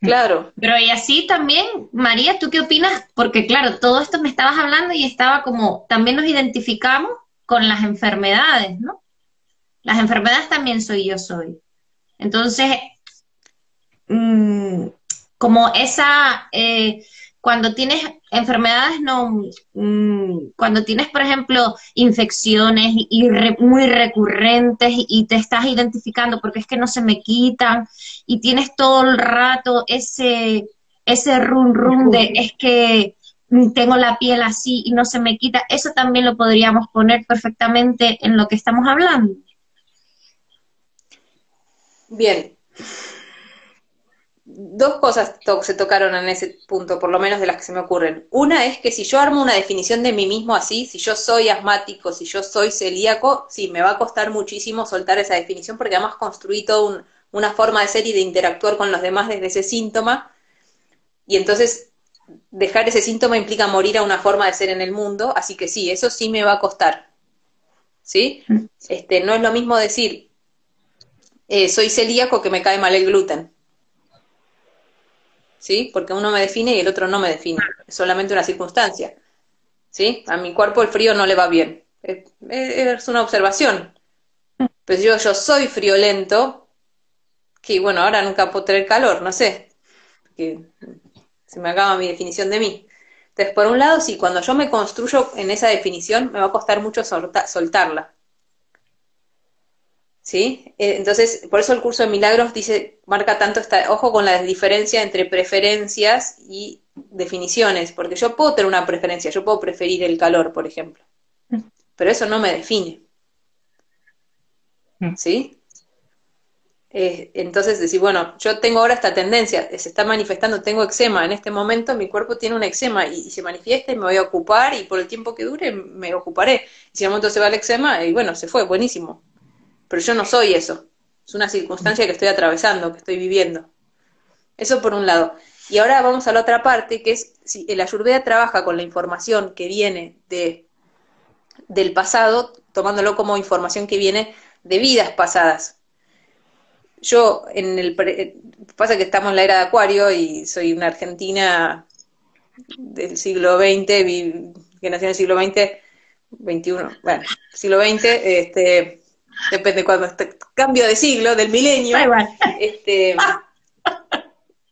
[0.00, 0.52] Claro.
[0.60, 3.06] Pero y así también, María, ¿tú qué opinas?
[3.14, 7.12] Porque claro, todo esto me estabas hablando y estaba como, también nos identificamos
[7.46, 9.02] con las enfermedades, ¿no?
[9.82, 11.60] Las enfermedades también soy yo soy.
[12.18, 12.76] Entonces,
[14.08, 14.88] mm,
[15.38, 17.06] como esa, eh,
[17.42, 18.00] cuando tienes
[18.30, 19.42] enfermedades, no,
[19.74, 26.60] mm, cuando tienes, por ejemplo, infecciones y re- muy recurrentes y te estás identificando porque
[26.60, 27.86] es que no se me quitan
[28.26, 30.66] y tienes todo el rato ese,
[31.04, 33.16] ese run run de es que
[33.74, 38.18] tengo la piel así y no se me quita, eso también lo podríamos poner perfectamente
[38.24, 39.34] en lo que estamos hablando.
[42.08, 42.56] Bien.
[44.54, 47.72] Dos cosas to- se tocaron en ese punto, por lo menos de las que se
[47.72, 48.26] me ocurren.
[48.30, 51.48] Una es que si yo armo una definición de mí mismo así, si yo soy
[51.48, 55.96] asmático, si yo soy celíaco, sí, me va a costar muchísimo soltar esa definición porque
[55.96, 59.46] además construí toda un- una forma de ser y de interactuar con los demás desde
[59.46, 60.34] ese síntoma.
[61.26, 61.90] Y entonces
[62.50, 65.68] dejar ese síntoma implica morir a una forma de ser en el mundo, así que
[65.68, 67.10] sí, eso sí me va a costar.
[68.02, 68.44] ¿Sí?
[68.88, 70.30] Este, no es lo mismo decir,
[71.48, 73.51] eh, soy celíaco que me cae mal el gluten.
[75.62, 75.90] ¿Sí?
[75.92, 77.62] Porque uno me define y el otro no me define.
[77.86, 79.14] Es solamente una circunstancia.
[79.90, 80.24] ¿Sí?
[80.26, 81.84] A mi cuerpo el frío no le va bien.
[82.02, 83.96] Es, una observación.
[84.84, 86.66] Pues yo, yo soy friolento,
[87.60, 89.68] que bueno, ahora nunca puedo tener calor, no sé.
[90.24, 90.58] Porque
[91.46, 92.88] se me acaba mi definición de mí.
[93.28, 96.52] Entonces, por un lado, sí, cuando yo me construyo en esa definición, me va a
[96.52, 98.12] costar mucho solta- soltarla.
[100.22, 100.74] ¿Sí?
[100.78, 104.42] Eh, Entonces, por eso el curso de milagros dice, marca tanto esta, ojo con la
[104.42, 110.18] diferencia entre preferencias y definiciones, porque yo puedo tener una preferencia, yo puedo preferir el
[110.18, 111.04] calor, por ejemplo,
[111.96, 113.02] pero eso no me define.
[115.00, 115.16] Mm.
[115.16, 115.62] ¿Sí?
[116.94, 121.32] eh, entonces decir, bueno, yo tengo ahora esta tendencia, se está manifestando, tengo eczema, en
[121.32, 124.74] este momento mi cuerpo tiene un eczema y, se manifiesta y me voy a ocupar
[124.74, 126.66] y por el tiempo que dure me ocuparé.
[126.92, 129.22] Y si en el momento se va el eczema, y bueno, se fue, buenísimo.
[129.92, 130.86] Pero yo no soy eso,
[131.26, 133.68] es una circunstancia que estoy atravesando, que estoy viviendo.
[134.56, 135.34] Eso por un lado.
[135.68, 138.82] Y ahora vamos a la otra parte, que es si la Ayurveda trabaja con la
[138.82, 140.66] información que viene de,
[141.68, 145.82] del pasado, tomándolo como información que viene de vidas pasadas
[147.02, 147.96] yo en el
[148.76, 151.86] pasa que estamos en la era de Acuario y soy una argentina
[152.78, 155.72] del siglo XX, que nació en el siglo XX,
[156.30, 159.01] 21, bueno, siglo XX, este,
[159.50, 161.98] depende cuando este, cambio de siglo, del milenio,
[162.60, 163.16] este,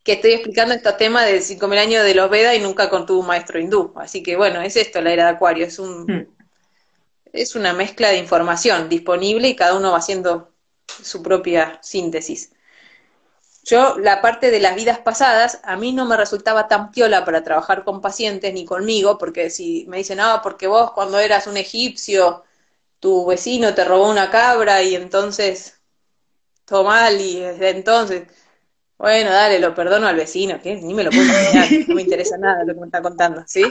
[0.03, 3.27] que estoy explicando estos temas de 5.000 años de los Vedas y nunca contuvo un
[3.27, 3.93] maestro hindú.
[3.97, 6.27] Así que bueno, es esto la era de Acuario, es un hmm.
[7.33, 10.51] es una mezcla de información disponible y cada uno va haciendo
[11.03, 12.51] su propia síntesis.
[13.63, 17.43] Yo, la parte de las vidas pasadas, a mí no me resultaba tan piola para
[17.43, 21.57] trabajar con pacientes ni conmigo, porque si me dicen, ah, porque vos cuando eras un
[21.57, 22.43] egipcio,
[23.01, 25.81] tu vecino te robó una cabra y entonces
[26.65, 28.27] todo mal y desde entonces,
[28.97, 32.37] bueno, dale, lo perdono al vecino, que ni me lo puedo imaginar, no me interesa
[32.37, 33.63] nada lo que me está contando, ¿sí?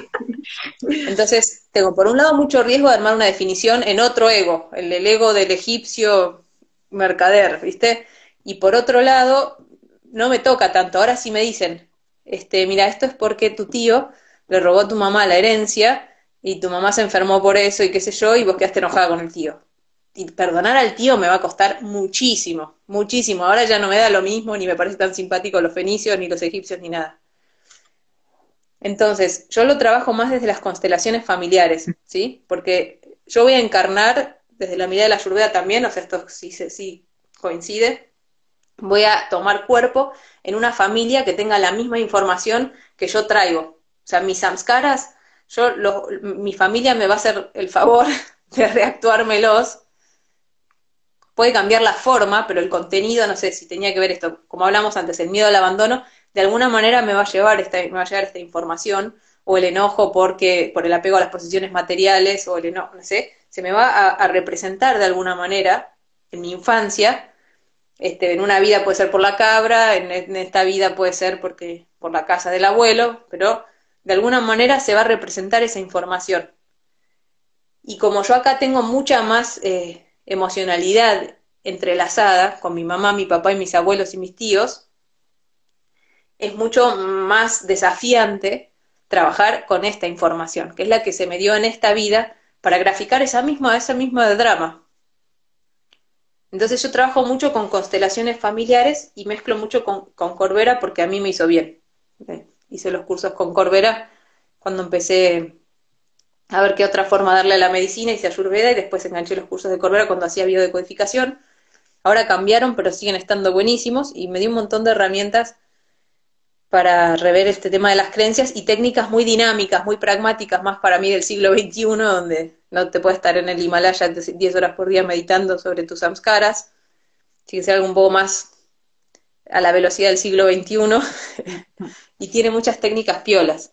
[0.88, 4.92] Entonces, tengo por un lado mucho riesgo de armar una definición en otro ego, el,
[4.92, 6.44] el ego del egipcio
[6.90, 8.06] mercader, ¿viste?
[8.44, 9.58] Y por otro lado,
[10.12, 10.98] no me toca tanto.
[10.98, 11.88] Ahora sí me dicen,
[12.24, 14.10] este, mira, esto es porque tu tío
[14.48, 16.09] le robó a tu mamá la herencia
[16.42, 19.08] y tu mamá se enfermó por eso y qué sé yo, y vos quedaste enojada
[19.08, 19.60] con el tío.
[20.14, 23.44] Y perdonar al tío me va a costar muchísimo, muchísimo.
[23.44, 26.28] Ahora ya no me da lo mismo, ni me parece tan simpático los fenicios, ni
[26.28, 27.20] los egipcios, ni nada.
[28.80, 32.44] Entonces, yo lo trabajo más desde las constelaciones familiares, ¿sí?
[32.48, 36.26] Porque yo voy a encarnar desde la mirada de la Ayurveda también, o sea, esto
[36.28, 37.06] sí, sí
[37.38, 38.12] coincide,
[38.78, 43.60] voy a tomar cuerpo en una familia que tenga la misma información que yo traigo.
[43.60, 45.14] O sea, mis samskaras,
[45.50, 48.06] yo, mi familia me va a hacer el favor
[48.46, 49.80] de reactuármelos.
[51.34, 54.64] Puede cambiar la forma, pero el contenido, no sé si tenía que ver esto, como
[54.64, 57.90] hablamos antes, el miedo al abandono, de alguna manera me va a llevar esta, me
[57.90, 61.72] va a llevar esta información, o el enojo porque, por el apego a las posiciones
[61.72, 65.96] materiales, o el enojo, no sé, se me va a, representar de alguna manera
[66.30, 67.34] en mi infancia.
[67.98, 71.88] Este, en una vida puede ser por la cabra, en, esta vida puede ser porque
[71.98, 73.64] por la casa del abuelo, pero
[74.04, 76.50] de alguna manera se va a representar esa información.
[77.82, 83.52] Y como yo acá tengo mucha más eh, emocionalidad entrelazada con mi mamá, mi papá
[83.52, 84.90] y mis abuelos y mis tíos,
[86.38, 88.72] es mucho más desafiante
[89.08, 92.78] trabajar con esta información, que es la que se me dio en esta vida para
[92.78, 94.86] graficar esa misma, ese mismo drama.
[96.52, 101.06] Entonces yo trabajo mucho con constelaciones familiares y mezclo mucho con, con Corbera porque a
[101.06, 101.82] mí me hizo bien.
[102.70, 104.10] Hice los cursos con Corbera
[104.58, 105.60] cuando empecé
[106.48, 109.46] a ver qué otra forma darle a la medicina, hice Ayurveda y después enganché los
[109.46, 111.38] cursos de Corbera cuando hacía biodecodificación.
[112.02, 115.56] Ahora cambiaron, pero siguen estando buenísimos y me dio un montón de herramientas
[116.70, 120.98] para rever este tema de las creencias y técnicas muy dinámicas, muy pragmáticas, más para
[120.98, 124.88] mí del siglo XXI, donde no te puedes estar en el Himalaya 10 horas por
[124.88, 126.70] día meditando sobre tus samskaras,
[127.44, 128.52] tiene que ser algo un poco más
[129.50, 130.76] a la velocidad del siglo XXI
[132.20, 133.72] y tiene muchas técnicas piolas.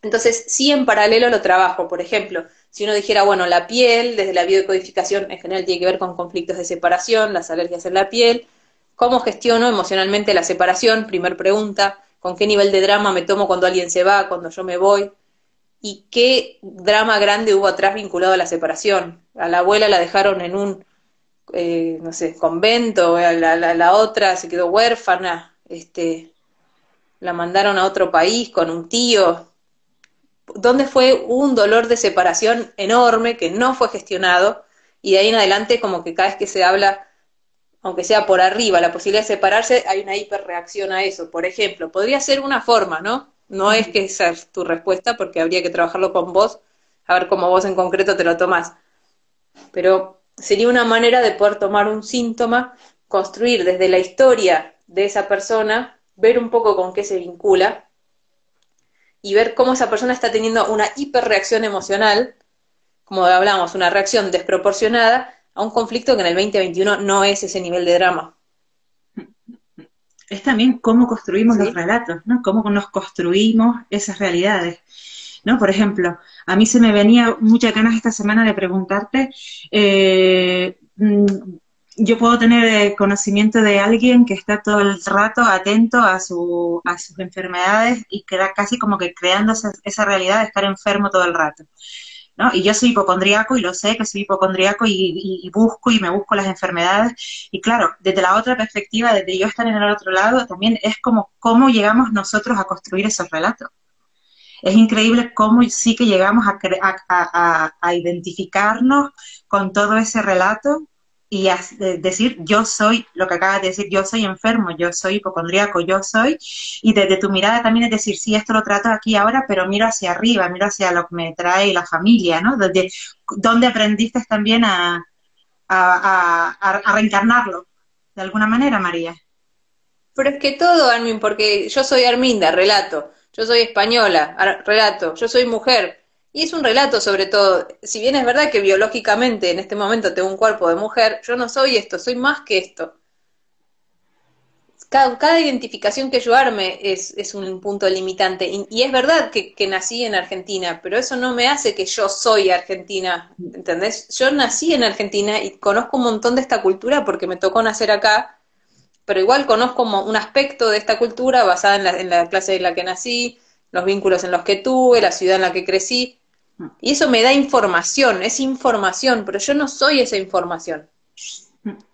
[0.00, 1.88] Entonces, sí en paralelo lo trabajo.
[1.88, 5.86] Por ejemplo, si uno dijera, bueno, la piel, desde la biodecodificación en general tiene que
[5.86, 8.46] ver con conflictos de separación, las alergias en la piel,
[9.02, 11.06] ¿Cómo gestiono emocionalmente la separación?
[11.06, 11.98] Primer pregunta.
[12.20, 15.10] ¿Con qué nivel de drama me tomo cuando alguien se va, cuando yo me voy?
[15.80, 19.20] ¿Y qué drama grande hubo atrás vinculado a la separación?
[19.34, 20.84] A la abuela la dejaron en un,
[21.52, 26.31] eh, no sé, convento, la, la, la, otra se quedó huérfana, este,
[27.22, 29.48] la mandaron a otro país con un tío.
[30.56, 34.64] ¿Dónde fue un dolor de separación enorme que no fue gestionado?
[35.00, 37.06] Y de ahí en adelante como que cada vez que se habla
[37.82, 41.30] aunque sea por arriba, la posibilidad de separarse, hay una hiperreacción a eso.
[41.30, 43.34] Por ejemplo, podría ser una forma, ¿no?
[43.48, 46.60] No es que esa es tu respuesta, porque habría que trabajarlo con vos,
[47.06, 48.74] a ver cómo vos en concreto te lo tomás.
[49.72, 52.76] Pero sería una manera de poder tomar un síntoma,
[53.08, 57.88] construir desde la historia de esa persona, ver un poco con qué se vincula
[59.20, 62.34] y ver cómo esa persona está teniendo una hiperreacción emocional,
[63.04, 67.60] como hablamos, una reacción desproporcionada a un conflicto que en el 2021 no es ese
[67.60, 68.36] nivel de drama.
[70.28, 72.40] Es también cómo construimos los relatos, ¿no?
[72.42, 74.80] Cómo nos construimos esas realidades.
[75.44, 75.58] ¿no?
[75.58, 79.30] Por ejemplo, a mí se me venía muchas ganas esta semana de preguntarte,
[79.70, 81.26] eh, mm,
[82.04, 86.80] yo puedo tener eh, conocimiento de alguien que está todo el rato atento a, su,
[86.84, 89.52] a sus enfermedades y queda casi como que creando
[89.84, 91.64] esa, realidad de estar enfermo todo el rato.
[92.36, 92.50] ¿no?
[92.54, 96.34] Y yo soy hipocondriaco y lo sé que soy hipocondriaco y, busco y me busco
[96.34, 97.48] las enfermedades.
[97.52, 100.96] Y claro, desde la otra perspectiva, desde yo estar en el otro lado, también es
[101.00, 103.68] como cómo llegamos nosotros a construir esos relatos.
[104.62, 106.58] Es increíble cómo sí que llegamos a,
[107.08, 109.10] a, a identificarnos
[109.48, 110.88] con todo ese relato
[111.34, 115.80] y decir yo soy, lo que acabas de decir, yo soy enfermo, yo soy hipocondríaco,
[115.80, 116.36] yo soy,
[116.82, 119.86] y desde tu mirada también es decir, sí, esto lo trato aquí ahora, pero miro
[119.86, 122.58] hacia arriba, miro hacia lo que me trae la familia, ¿no?
[122.58, 122.90] Desde
[123.38, 125.02] dónde aprendiste también a,
[125.68, 127.66] a, reencarnarlo,
[128.14, 129.14] de alguna manera, María.
[130.14, 135.26] Pero es que todo, Armin, porque yo soy Arminda, relato, yo soy española, relato, yo
[135.28, 136.01] soy mujer,
[136.32, 140.14] y es un relato sobre todo, si bien es verdad que biológicamente en este momento
[140.14, 142.94] tengo un cuerpo de mujer, yo no soy esto, soy más que esto.
[144.88, 148.46] Cada, identificación que yo arme es, un punto limitante.
[148.68, 152.10] Y, es verdad que, que, nací en Argentina, pero eso no me hace que yo
[152.10, 154.08] soy argentina, ¿entendés?
[154.18, 157.90] Yo nací en Argentina y conozco un montón de esta cultura porque me tocó nacer
[157.90, 158.38] acá,
[159.06, 162.62] pero igual conozco un aspecto de esta cultura basada en la, en la clase en
[162.62, 163.38] la que nací,
[163.70, 166.21] los vínculos en los que tuve, la ciudad en la que crecí,
[166.80, 170.88] y eso me da información, es información, pero yo no soy esa información.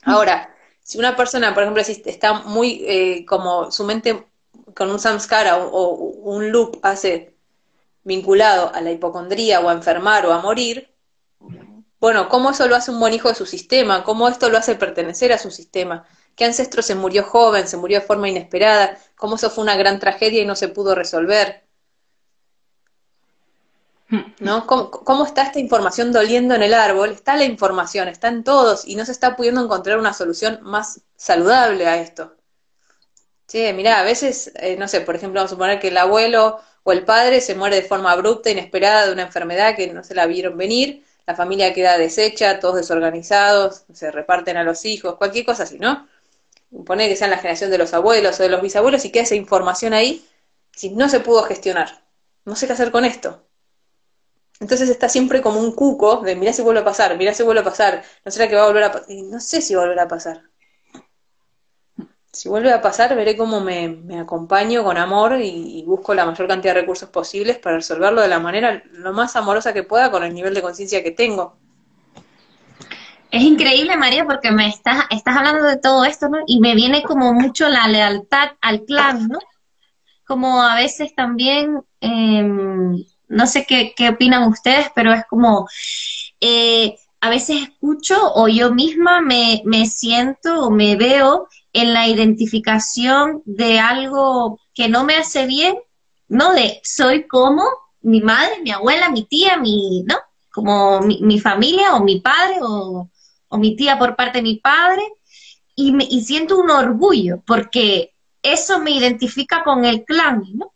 [0.03, 4.27] Ahora, si una persona, por ejemplo, está muy eh, como su mente
[4.75, 7.35] con un samskara o, un loop hace
[8.05, 10.91] vinculado a la hipocondría o a enfermar o a morir,
[12.01, 14.05] bueno, ¿cómo eso lo hace un buen hijo de su sistema?
[14.05, 16.07] ¿Cómo esto lo hace pertenecer a su sistema?
[16.37, 18.99] ¿Qué ancestro se murió joven, se murió de forma inesperada?
[19.17, 21.68] ¿Cómo eso fue una gran tragedia y no se pudo resolver?
[24.41, 24.67] ¿no?
[24.67, 27.11] ¿Cómo, está esta información doliendo en el árbol?
[27.11, 31.03] Está la información, está en todos y no se está pudiendo encontrar una solución más
[31.17, 32.35] saludable a esto.
[33.47, 36.61] Sí, mira, a veces, eh, no sé, por ejemplo, vamos a suponer que el abuelo
[36.83, 40.15] o el padre se muere de forma abrupta, inesperada de una enfermedad que no se
[40.15, 45.45] la vieron venir, la familia queda deshecha, todos desorganizados, se reparten a los hijos, cualquier
[45.47, 46.07] cosa así, ¿no?
[46.87, 49.35] Pone que sea la generación de los abuelos o de los bisabuelos y queda esa
[49.35, 50.27] información ahí,
[50.73, 52.03] si no se pudo gestionar.
[52.45, 53.48] No sé qué hacer con esto.
[54.61, 57.61] Entonces está siempre como un cuco de mirá si vuelve a pasar, mirá si vuelve
[57.61, 60.09] a pasar, no será que va a volver a pasar, no sé si va a
[60.09, 60.43] pasar.
[62.33, 66.75] Si vuelve a pasar, veré cómo me, acompaño con amor y, busco la mayor cantidad
[66.75, 70.35] de recursos posibles para resolverlo de la manera lo más amorosa que pueda con el
[70.35, 71.57] nivel de conciencia que tengo.
[73.31, 76.39] Es increíble, María, porque me estás, estás hablando de todo esto, ¿no?
[76.47, 79.39] Y me viene como mucho la lealtad al clan, ¿no?
[80.25, 85.69] Como a veces también em, no sé qué, opinan ustedes, pero es como,
[86.41, 92.09] eh, a veces escucho o yo misma me, me siento o me veo en la
[92.09, 95.77] identificación de algo que no me hace bien,
[96.29, 96.53] ¿no?
[96.53, 97.65] De soy como
[98.03, 100.17] mi madre, mi abuela, mi tía, mi, ¿no?
[100.53, 103.11] Como mi, familia o mi padre o,
[103.53, 105.03] mi tía por parte de mi padre
[105.75, 110.73] y, me, y siento un orgullo porque eso me identifica con el clan, ¿no?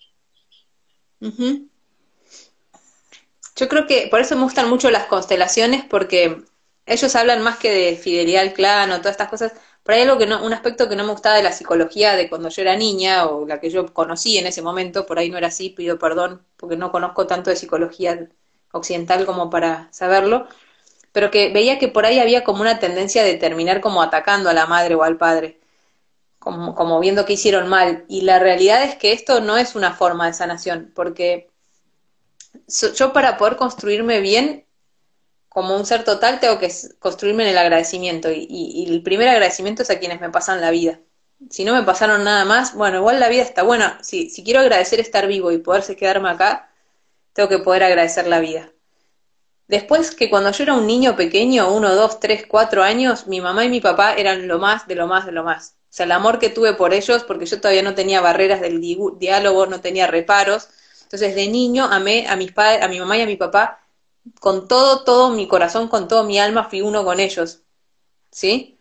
[3.57, 6.43] Yo creo que por eso me gustan mucho las constelaciones, porque
[6.87, 9.53] ellos hablan más que de fidelidad al clan o todas estas cosas.
[9.83, 12.29] Pero hay algo que no, un aspecto que no me gustaba de la psicología de
[12.29, 15.39] cuando yo era niña, o la que yo conocí en ese momento, por ahí no
[15.39, 18.29] era así, pido perdón, porque no conozco tanto de psicología
[18.73, 20.47] occidental como para saberlo,
[21.13, 24.55] pero que veía que por ahí había como una tendencia de terminar como atacando a
[24.55, 25.61] la madre o al padre,
[26.41, 28.05] como, como viendo que hicieron mal.
[28.09, 31.52] Y la realidad es que esto no es una forma de sanación, porque
[32.95, 34.67] yo para poder construirme bien
[35.49, 39.91] como un ser total tengo que construirme en el agradecimiento y, el primer agradecimiento es
[39.91, 41.01] a quienes me pasan la vida.
[41.51, 43.99] Si no me pasaron nada más, bueno, igual la vida está buena.
[44.03, 46.71] Si, si quiero agradecer estar vivo y poderse quedarme acá,
[47.33, 48.73] tengo que poder agradecer la vida.
[49.67, 53.65] Después que cuando yo era un niño pequeño, uno, dos, tres, cuatro años, mi mamá
[53.65, 55.77] y mi papá eran lo más, de lo más, de lo más.
[55.85, 58.81] O sea, el amor que tuve por ellos, porque yo todavía no tenía barreras del
[58.81, 60.69] diálogo, no tenía reparos,
[61.13, 63.83] entonces, de niño amé a mis padres, a mi mamá y a mi papá
[64.41, 67.65] con todo, todo mi corazón, con todo mi alma, fui uno con ellos.
[68.31, 68.79] ¿Sí?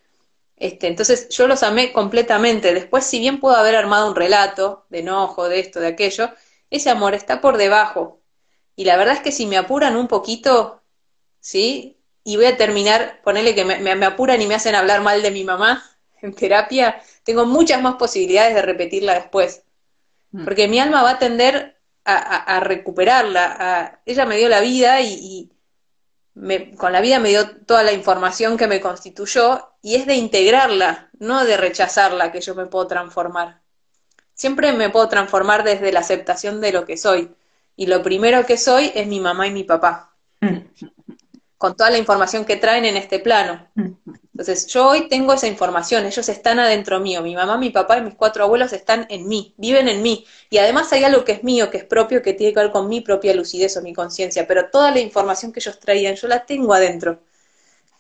[0.56, 2.74] Este, entonces yo los amé completamente.
[2.74, 6.32] Después, si bien puedo haber armado un relato de enojo, de esto, de aquello,
[6.70, 8.22] ese amor está por debajo.
[8.78, 10.82] Y la verdad es que si me apuran un poquito,
[11.42, 11.98] ¿sí?
[12.24, 15.32] Y voy a terminar, ponerle que me, me apuran y me hacen hablar mal de
[15.32, 15.84] mi mamá
[16.22, 19.64] en terapia, tengo muchas más posibilidades de repetirla después.
[20.32, 20.46] Mm.
[20.46, 24.02] Porque mi alma va a tender a, recuperarla.
[24.06, 25.52] ella me dio la vida y,
[26.34, 30.16] me, con la vida me dio toda la información que me constituyó y es de
[30.16, 33.62] integrarla, no de rechazarla que yo me puedo transformar.
[34.34, 37.36] Siempre me puedo transformar desde la aceptación de lo que soy.
[37.76, 40.16] Y lo primero que soy es mi mamá y mi papá.
[40.40, 40.58] Mm.
[41.58, 43.68] Con toda la información que traen en este plano.
[44.34, 48.02] Entonces, yo hoy tengo esa información, ellos están adentro mío, mi mamá, mi papá y
[48.02, 50.26] mis cuatro abuelos están en mí, viven en mí.
[50.50, 52.88] Y además hay algo que es mío, que es propio, que tiene que ver con
[52.88, 56.46] mi propia lucidez o mi conciencia, pero toda la información que ellos traían, yo la
[56.46, 57.20] tengo adentro.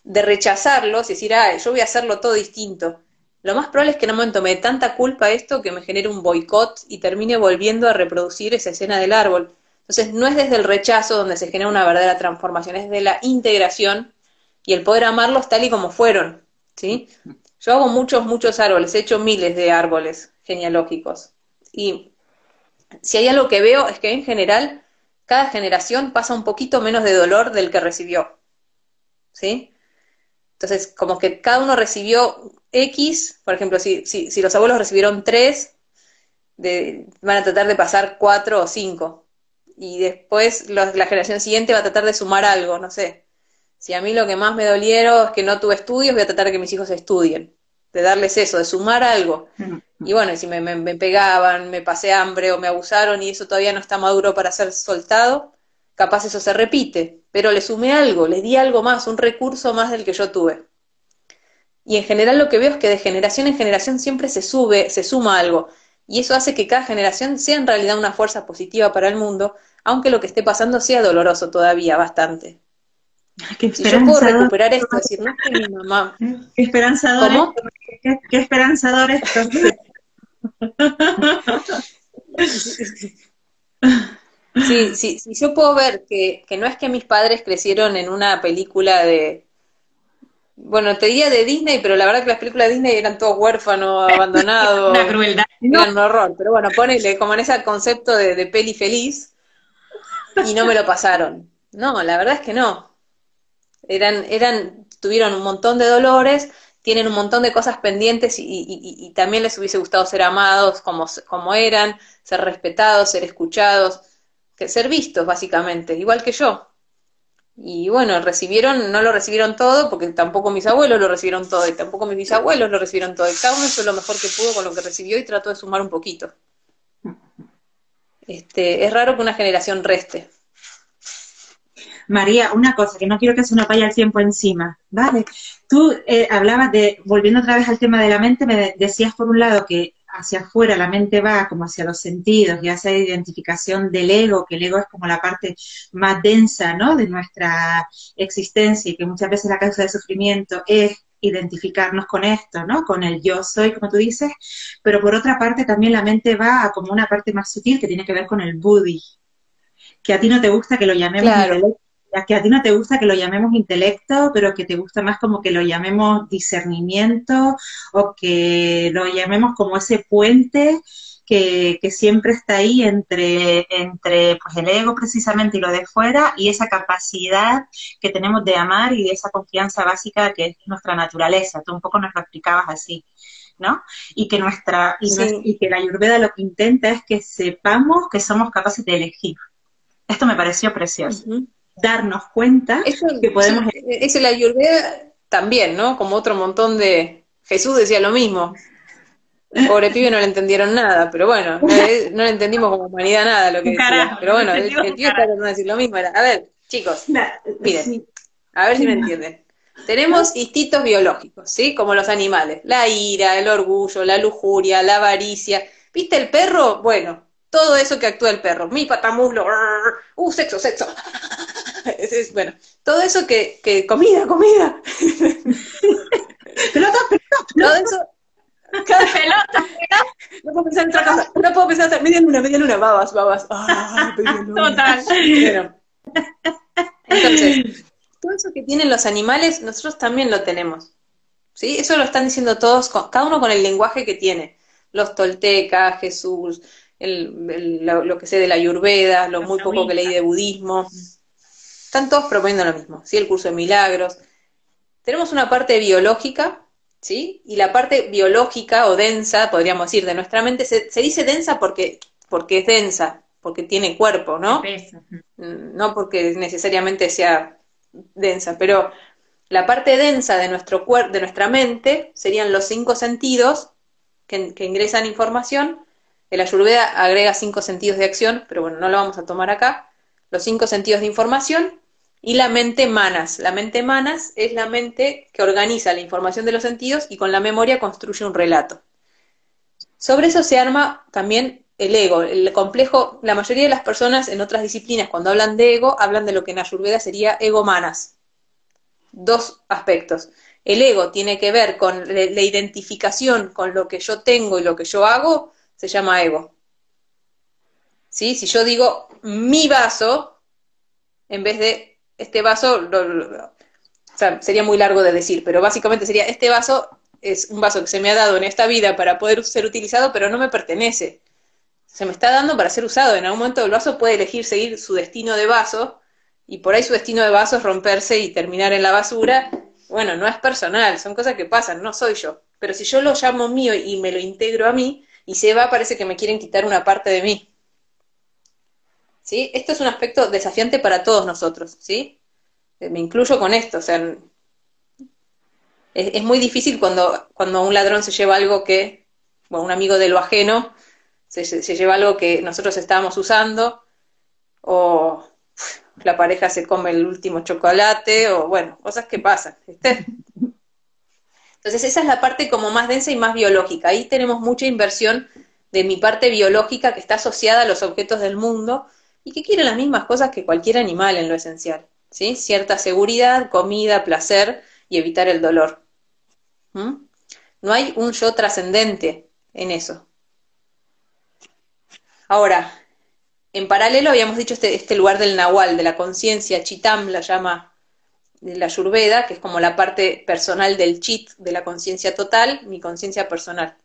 [0.03, 3.01] De rechazarlos y decir, ah, yo voy a hacerlo todo distinto.
[3.43, 5.81] Lo más probable es que en un momento me dé tanta culpa esto que me
[5.81, 9.55] genere un boicot y termine volviendo a reproducir esa escena del árbol.
[9.81, 13.19] Entonces, no es desde el rechazo donde se genera una verdadera transformación, es de la
[13.21, 14.13] integración
[14.65, 16.45] y el poder amarlos tal y como fueron,
[16.75, 17.09] ¿sí?
[17.59, 21.33] Yo hago muchos, muchos árboles, he hecho miles de árboles genealógicos.
[21.71, 22.13] Y
[23.01, 24.85] si hay algo que veo es que en general
[25.25, 28.39] cada generación pasa un poquito menos de dolor del que recibió,
[29.31, 29.73] ¿sí?
[30.53, 35.75] Entonces, como que cada uno recibió X, por ejemplo, si, si, los abuelos recibieron tres,
[36.57, 39.25] de, van a tratar de pasar cuatro o cinco.
[39.77, 43.25] Y después la generación siguiente va a tratar de sumar algo, no sé.
[43.81, 46.27] Si a mí lo que más me dolieron es que no tuve estudios, voy a
[46.27, 47.55] tratar de que mis hijos estudien,
[47.91, 49.49] de darles eso, de sumar algo.
[50.05, 53.73] Y bueno, si me, me, pegaban, me pasé hambre o me abusaron y eso todavía
[53.73, 55.53] no está maduro para ser soltado,
[55.95, 59.89] capaz eso se repite, pero le sumé algo, le di algo más, un recurso más
[59.89, 60.63] del que yo tuve.
[61.83, 64.91] Y en general lo que veo es que de generación en generación siempre se sube,
[64.91, 65.69] se suma algo.
[66.05, 69.55] Y eso hace que cada generación sea en realidad una fuerza positiva para el mundo,
[69.83, 72.59] aunque lo que esté pasando sea doloroso todavía, bastante.
[73.59, 76.15] Qué si yo puedo recuperar esto, decir, no que mi mamá.
[76.55, 77.29] Qué esperanzador.
[77.29, 77.53] ¿Cómo?
[78.01, 79.41] Qué, qué esperanzador esto.
[84.53, 88.09] Sí, sí, sí, yo puedo ver que, que no es que mis padres crecieron en
[88.09, 89.45] una película de,
[90.57, 93.37] bueno, te diría de Disney, pero la verdad que las películas de Disney eran todos
[93.37, 94.91] huérfanos, abandonados.
[94.91, 95.45] Una crueldad.
[95.61, 99.33] Eran un horror, pero bueno, ponele como en ese concepto de, de peli feliz
[100.45, 101.49] y no me lo pasaron.
[101.71, 102.90] No, la verdad es que no
[103.87, 106.49] eran, eran, tuvieron un montón de dolores,
[106.81, 111.53] tienen un montón de cosas pendientes y, también les hubiese gustado ser amados como, como
[111.53, 114.01] eran, ser respetados, ser escuchados,
[114.55, 116.67] ser vistos básicamente, igual que yo.
[117.57, 121.73] Y bueno, recibieron, no lo recibieron todo, porque tampoco mis abuelos lo recibieron todo, y
[121.73, 124.63] tampoco mis bisabuelos lo recibieron todo, y cada uno hizo lo mejor que pudo con
[124.63, 126.33] lo que recibió y trató de sumar un poquito.
[128.21, 130.29] Este, es raro que una generación reste.
[132.11, 135.25] María, una cosa, que no quiero que se nos vaya el tiempo encima, ¿vale?
[135.67, 139.29] Tú eh, hablabas de, volviendo otra vez al tema de la mente, me decías por
[139.29, 142.97] un lado que hacia afuera la mente va como hacia los sentidos y hacia la
[142.97, 145.55] identificación del ego, que el ego es como la parte
[145.93, 146.95] más densa, ¿no?
[146.95, 152.65] De nuestra existencia y que muchas veces la causa de sufrimiento es identificarnos con esto,
[152.65, 152.83] ¿no?
[152.83, 154.31] Con el yo soy, como tú dices,
[154.81, 157.87] pero por otra parte también la mente va a como una parte más sutil que
[157.87, 159.01] tiene que ver con el buddhi,
[160.01, 161.31] que a ti no te gusta que lo llamemos
[162.27, 165.17] que a ti no te gusta que lo llamemos intelecto, pero que te gusta más
[165.19, 167.55] como que lo llamemos discernimiento
[167.93, 170.81] o que lo llamemos como ese puente
[171.25, 176.49] que, siempre está ahí entre, entre pues, el ego precisamente y lo de fuera y
[176.49, 177.63] esa capacidad
[178.01, 181.61] que tenemos de amar y de esa confianza básica que es nuestra naturaleza.
[181.65, 183.05] Tú un poco nos lo explicabas así.
[183.57, 183.83] ¿no?
[184.15, 188.49] Y que nuestra, y, que la Ayurveda lo que intenta es que sepamos que somos
[188.49, 189.35] capaces de elegir.
[190.07, 191.23] Esto me pareció precioso
[191.75, 192.83] darnos cuenta
[193.21, 193.65] que podemos...
[193.73, 195.97] Es la ayurveda también, ¿no?
[195.97, 197.23] Como otro montón de...
[197.43, 198.53] Jesús decía lo mismo.
[199.67, 203.61] Pobre pibe no le entendieron nada, pero bueno, no le, entendimos como humanidad nada lo
[203.61, 204.17] que decía.
[204.19, 205.97] Pero bueno, el, tío está tratando decir lo mismo.
[205.97, 207.05] a ver, chicos,
[207.59, 208.05] miren,
[208.53, 209.43] a ver si me entienden.
[209.85, 211.75] Tenemos instintos biológicos, ¿sí?
[211.75, 212.61] Como los animales.
[212.63, 215.63] La ira, el orgullo, la lujuria, la avaricia.
[215.93, 216.81] ¿Viste el perro?
[216.81, 218.67] Bueno, todo eso que actúa el perro.
[218.69, 219.45] Mi patamuslo,
[220.15, 220.87] uh, sexo, sexo.
[221.97, 222.53] es, bueno,
[222.83, 224.81] todo eso que, que comida, comida.
[226.73, 228.07] pelota, pelota, Todo eso.
[228.71, 229.65] pelota,
[230.43, 231.31] No puedo pensar en otra cosa.
[231.35, 233.45] No puedo pensar en media luna, media luna, babas, babas.
[233.49, 234.15] Ah,
[234.55, 235.03] Total.
[237.07, 237.85] entonces,
[238.21, 240.93] todo eso que tienen los animales, nosotros también lo tenemos.
[241.53, 241.77] ¿Sí?
[241.77, 244.57] Eso lo están diciendo todos, cada uno con el lenguaje que tiene.
[244.93, 246.61] Los toltecas, Jesús,
[246.99, 250.87] el, lo, que sé de la ayurveda, lo muy poco que leí de budismo.
[251.91, 253.17] Están todos proponiendo lo mismo, ¿sí?
[253.17, 254.17] El curso de milagros.
[255.01, 256.61] Tenemos una parte biológica,
[257.01, 257.41] ¿sí?
[257.43, 261.99] Y la parte biológica o densa, podríamos decir, de nuestra mente, se, dice densa porque,
[262.29, 264.63] porque es densa, porque tiene cuerpo, ¿no?
[265.35, 267.57] Mm, no porque necesariamente sea
[267.91, 268.89] densa, pero
[269.49, 273.71] la parte densa de nuestro cuerpo, de nuestra mente, serían los cinco sentidos
[274.27, 275.85] que, ingresan información.
[276.29, 279.91] El Ayurveda agrega cinco sentidos de acción, pero bueno, no lo vamos a tomar acá.
[280.29, 281.80] Los cinco sentidos de información
[282.21, 283.39] y la mente manas.
[283.39, 287.31] La mente manas es la mente que organiza la información de los sentidos y con
[287.31, 288.81] la memoria construye un relato.
[289.97, 294.41] Sobre eso se arma también el ego, el complejo, la mayoría de las personas en
[294.41, 298.17] otras disciplinas cuando hablan de ego, hablan de lo que en Ayurveda sería ego manas.
[299.11, 300.29] Dos aspectos.
[300.63, 304.75] El ego tiene que ver con la identificación con lo que yo tengo y lo
[304.75, 306.53] que yo hago, se llama ego.
[308.09, 308.35] ¿Sí?
[308.35, 310.39] Si yo digo mi vaso,
[311.29, 311.90] en vez de
[312.21, 312.89] este vaso,
[314.41, 316.89] sería muy largo de decir, pero básicamente sería, este vaso
[317.21, 320.11] es un vaso que se me ha dado en esta vida para poder ser utilizado,
[320.11, 321.21] pero no me pertenece
[321.93, 323.15] se me está dando para ser usado.
[323.15, 325.99] En algún momento el vaso puede elegir seguir su destino de vaso
[326.47, 329.51] y por ahí su destino de vaso es romperse y terminar en la basura.
[329.89, 332.41] Bueno, no es personal, son cosas que pasan, no soy yo.
[332.59, 335.69] Pero si yo lo llamo mío y me lo integro a mí y se va,
[335.69, 337.50] parece que me quieren quitar una parte de mí.
[339.21, 339.51] ¿Sí?
[339.53, 342.19] Esto es un aspecto desafiante para todos nosotros, ¿sí?
[342.79, 344.15] Eh, me incluyo con esto, o sea,
[345.93, 349.07] es, muy difícil cuando, cuando un ladrón se lleva algo que,
[349.49, 350.73] bueno, un amigo de lo ajeno,
[351.27, 353.83] se, lleva algo que nosotros estábamos usando,
[354.61, 355.27] o
[356.03, 359.55] la pareja se come el último chocolate, o bueno, cosas que pasan.
[361.63, 363.89] Entonces esa es la parte como más densa y más biológica.
[363.89, 365.29] Ahí tenemos mucha inversión
[365.71, 368.87] de mi parte biológica que está asociada a los objetos del mundo
[369.23, 371.87] y que quiere las mismas cosas que cualquier animal en lo esencial.
[372.09, 372.35] ¿sí?
[372.35, 375.83] Cierta seguridad, comida, placer y evitar el dolor.
[376.73, 380.07] No hay un yo trascendente en eso.
[382.27, 382.71] Ahora,
[383.53, 387.73] en paralelo habíamos dicho este, este lugar del Nahual, de la conciencia, Chitam la llama
[388.39, 392.61] de la Yurveda, que es como la parte personal del Chit, de la conciencia total,
[392.65, 393.77] mi conciencia personal,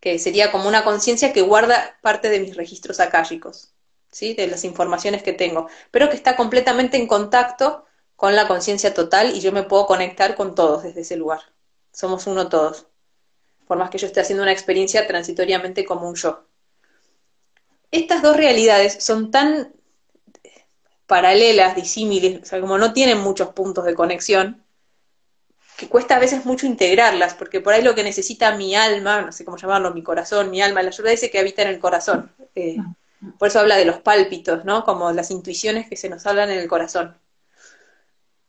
[0.00, 3.71] que sería como una conciencia que guarda parte de mis registros akáshicos,
[4.20, 7.84] de las informaciones que tengo, pero que está completamente en contacto
[8.16, 11.40] con la conciencia total y yo me puedo conectar con todos desde ese lugar.
[11.92, 12.86] Somos uno todos,
[13.66, 16.46] por más que yo esté haciendo una experiencia transitoriamente como un yo
[17.92, 19.72] estas dos realidades son tan
[21.06, 24.64] paralelas, disímiles, o sea, como no tienen muchos puntos de conexión,
[25.76, 29.32] que cuesta a veces mucho integrarlas, porque por ahí lo que necesita mi alma, no
[29.32, 32.32] sé cómo llamarlo, mi corazón, mi alma, la ayuda dice que habita en el corazón.
[32.54, 32.76] Eh,
[33.38, 34.84] por eso habla de los pálpitos, ¿no?
[34.84, 37.16] Como las intuiciones que se nos hablan en el corazón.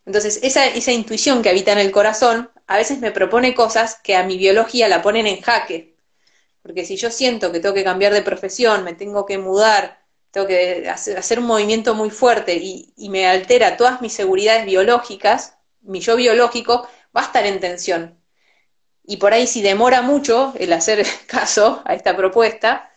[0.05, 4.15] Entonces, esa, esa intuición que habita en el corazón a veces me propone cosas que
[4.15, 5.95] a mi biología la ponen en jaque,
[6.61, 10.47] porque si yo siento que tengo que cambiar de profesión, me tengo que mudar, tengo
[10.47, 16.15] que hacer, un movimiento muy fuerte y, me altera todas mis seguridades biológicas, mi yo
[16.15, 18.19] biológico va a estar en tensión.
[19.05, 22.92] Y por ahí si demora mucho el hacer caso a esta propuesta,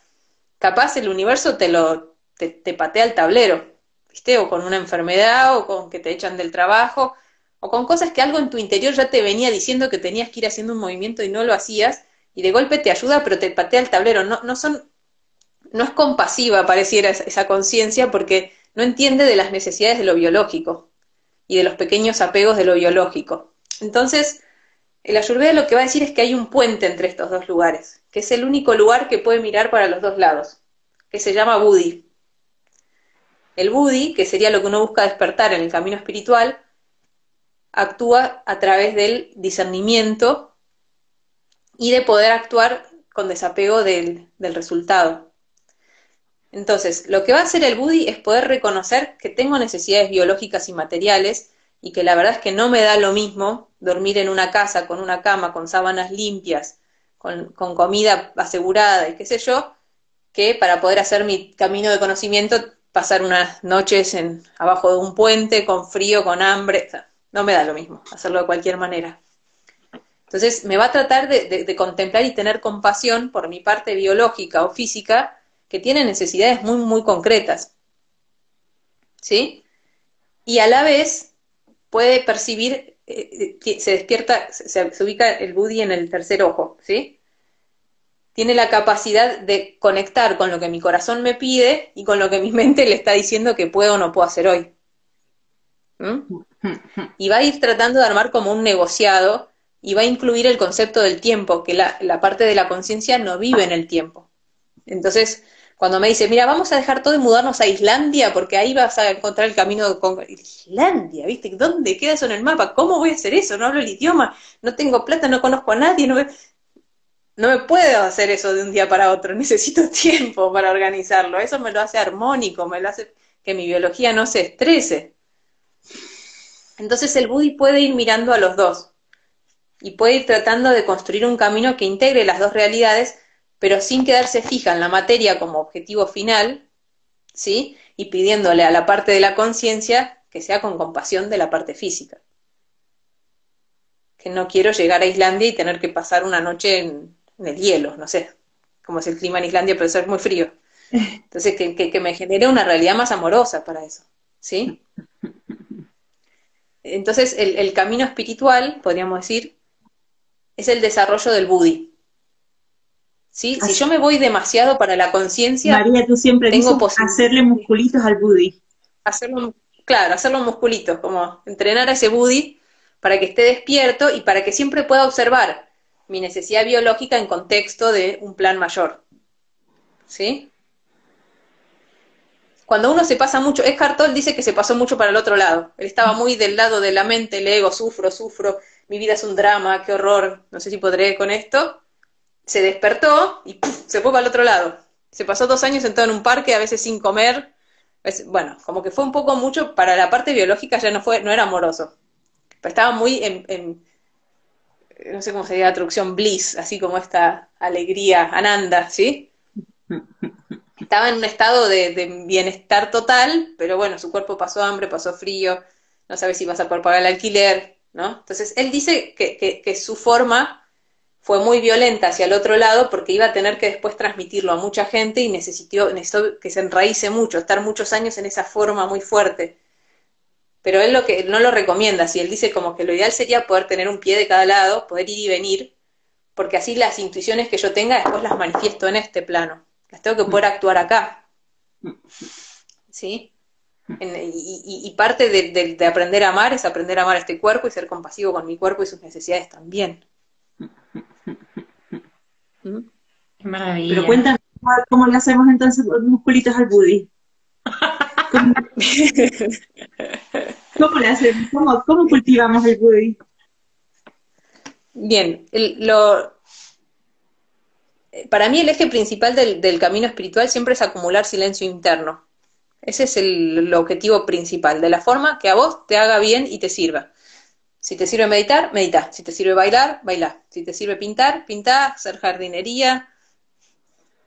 [0.59, 3.65] capaz el universo te lo te, te patea el tablero,
[4.11, 4.39] ¿viste?
[4.39, 7.15] O con una enfermedad, o con que te echan del trabajo,
[7.61, 10.41] o con cosas que algo en tu interior ya te venía diciendo que tenías que
[10.41, 12.05] ir haciendo un movimiento y no lo hacías,
[12.35, 14.25] y de golpe te ayuda, pero te patea el tablero.
[14.25, 14.91] No, no son,
[15.73, 20.91] no es compasiva, pareciera esa conciencia, porque no entiende de las necesidades de lo biológico
[21.49, 23.55] y de los pequeños apegos de lo biológico.
[23.81, 24.43] Entonces,
[25.03, 27.49] el Ayurveda lo que va a decir es que hay un puente entre estos dos
[27.49, 30.63] lugares, que es el único lugar que puede mirar para los dos lados,
[31.11, 32.11] que se llama Buddhi.
[33.57, 36.59] El Buddhi, que sería lo que uno busca despertar en el camino espiritual,
[37.73, 40.57] actúa a través del discernimiento
[41.77, 45.35] y de poder actuar con desapego del, resultado.
[46.53, 50.71] Entonces, lo que va a hacer el Buddhi es poder reconocer que tengo necesidades biológicas
[50.71, 51.51] y materiales
[51.83, 54.87] y que la verdad es que no me da lo mismo dormir en una casa
[54.87, 56.79] con una cama, con sábanas limpias,
[57.19, 59.75] con, comida asegurada y qué sé yo,
[60.33, 62.57] que para poder hacer mi camino de conocimiento
[62.93, 66.89] pasar unas noches en, abajo de un puente con frío, con hambre.
[67.33, 69.21] no me da lo mismo hacerlo de cualquier manera.
[70.27, 74.71] Entonces, me va a tratar de, contemplar y tener compasión por mi parte biológica o
[74.71, 77.75] física que tiene necesidades muy, muy concretas.
[79.21, 79.65] ¿Sí?
[80.45, 81.35] Y a la vez
[81.91, 87.21] puede percibir, eh, eh, se despierta, se, ubica el Budi en el tercer ojo, ¿sí?
[88.33, 92.29] Tiene la capacidad de conectar con lo que mi corazón me pide y con lo
[92.29, 94.73] que mi mente le está diciendo que puedo o no puedo hacer hoy.
[95.99, 96.43] ¿Mm?
[97.19, 99.51] Y va a ir tratando de armar como un negociado
[99.81, 103.39] y va a incluir el concepto del tiempo, que la, parte de la conciencia no
[103.39, 104.29] vive en el tiempo.
[104.85, 105.45] Entonces,
[105.77, 108.97] Cuando me dice, mira, vamos a dejar todo y mudarnos a Islandia, porque ahí vas
[108.97, 111.51] a encontrar el camino con Islandia, ¿viste?
[111.51, 112.75] ¿Dónde queda eso en el mapa?
[112.75, 113.59] ¿Cómo voy a hacer eso?
[113.59, 116.29] No hablo el idioma, no tengo plata, no conozco a nadie, no me,
[117.37, 121.39] no me puedo hacer eso de un día para otro, necesito tiempo para organizarlo.
[121.39, 125.15] Eso me lo hace armónico, me lo hace que mi biología no se estrese.
[126.79, 128.93] Entonces el Budi puede ir mirando a los dos
[129.81, 133.19] y puede ir tratando de construir un camino que integre las dos realidades
[133.59, 136.69] pero sin quedarse fija en la materia como objetivo final,
[137.33, 137.77] ¿sí?
[137.97, 141.75] Y pidiéndole a la parte de la conciencia que sea con compasión de la parte
[141.75, 142.21] física.
[144.19, 147.97] Que no quiero llegar a Islandia y tener que pasar una noche en, el hielo,
[147.97, 148.31] no sé,
[148.85, 150.53] como es el clima en Islandia, pero eso es muy frío.
[150.91, 154.05] Entonces, que, me genere una realidad más amorosa para eso,
[154.41, 154.83] ¿sí?
[156.83, 159.57] Entonces, el, el camino espiritual, podríamos decir,
[160.57, 161.96] es el desarrollo del Budi,
[163.37, 163.59] ¿sí?
[163.61, 165.79] Si yo me voy demasiado para la conciencia...
[165.79, 168.63] María, tú siempre tengo dices hacerle musculitos al booty.
[169.05, 172.59] Hacerlo, claro, hacerlo musculitos, como entrenar a ese booty
[172.99, 175.69] para que esté despierto y para que siempre pueda observar
[176.09, 179.05] mi necesidad biológica en contexto de un plan mayor.
[180.07, 180.51] ¿Sí?
[182.65, 185.37] Cuando uno se pasa mucho, Eckhart Tolle dice que se pasó mucho para el otro
[185.37, 185.73] lado.
[185.77, 189.25] Él estaba muy del lado de la mente, el ego, sufro, sufro, mi vida es
[189.25, 191.83] un drama, qué horror, no sé si podré con esto
[192.47, 194.79] se despertó y se fue para el otro lado.
[195.11, 197.53] Se pasó dos años sentado en un parque, a veces sin comer.
[198.27, 201.33] bueno, como que fue un poco mucho, para la parte biológica ya no fue, no
[201.33, 201.97] era amoroso.
[202.63, 203.85] estaba muy en,
[205.13, 209.31] no sé cómo sería la traducción, bliss, así como esta alegría, ananda, ¿sí?
[210.81, 215.65] Estaba en un estado de, bienestar total, pero bueno, su cuerpo pasó hambre, pasó frío,
[216.09, 218.19] no sabe si vas a poder pagar el alquiler, ¿no?
[218.19, 220.66] Entonces, él dice que, que su forma
[221.27, 224.59] fue muy violenta hacia el otro lado porque iba a tener que después transmitirlo a
[224.59, 228.87] mucha gente y necesitó, necesitó que se enraíce mucho, estar muchos años en esa forma
[228.87, 229.59] muy fuerte.
[230.63, 233.49] Pero él lo que no lo recomienda, si él dice como que lo ideal sería
[233.49, 235.77] poder tener un pie de cada lado, poder ir y venir,
[236.35, 239.67] porque así las intuiciones que yo tenga después las manifiesto en este plano.
[239.89, 241.29] Las tengo que poder actuar acá.
[242.89, 243.33] ¿Sí?
[243.99, 247.89] y, parte de aprender a amar es aprender a amar a este cuerpo y ser
[247.89, 250.05] compasivo con mi cuerpo y sus necesidades también.
[253.39, 253.95] Qué maravilla.
[253.95, 254.39] Pero cuéntame,
[254.89, 257.09] ¿cómo le hacemos entonces los musculitos al Buddy?
[258.33, 258.55] ¿Cómo,
[261.01, 261.49] le hacemos?
[261.87, 263.19] ¿Cómo, cultivamos el Buddy?
[264.95, 266.37] Bien, lo,
[268.31, 272.27] para mí el eje principal del, camino espiritual siempre es acumular silencio interno.
[272.81, 276.59] Ese es el, objetivo principal, de la forma que a vos te haga bien y
[276.59, 277.13] te sirva.
[277.81, 279.13] Si te sirve meditar, medita.
[279.13, 280.43] Si te sirve bailar, baila.
[280.51, 283.09] Si te sirve pintar, pinta, hacer jardinería.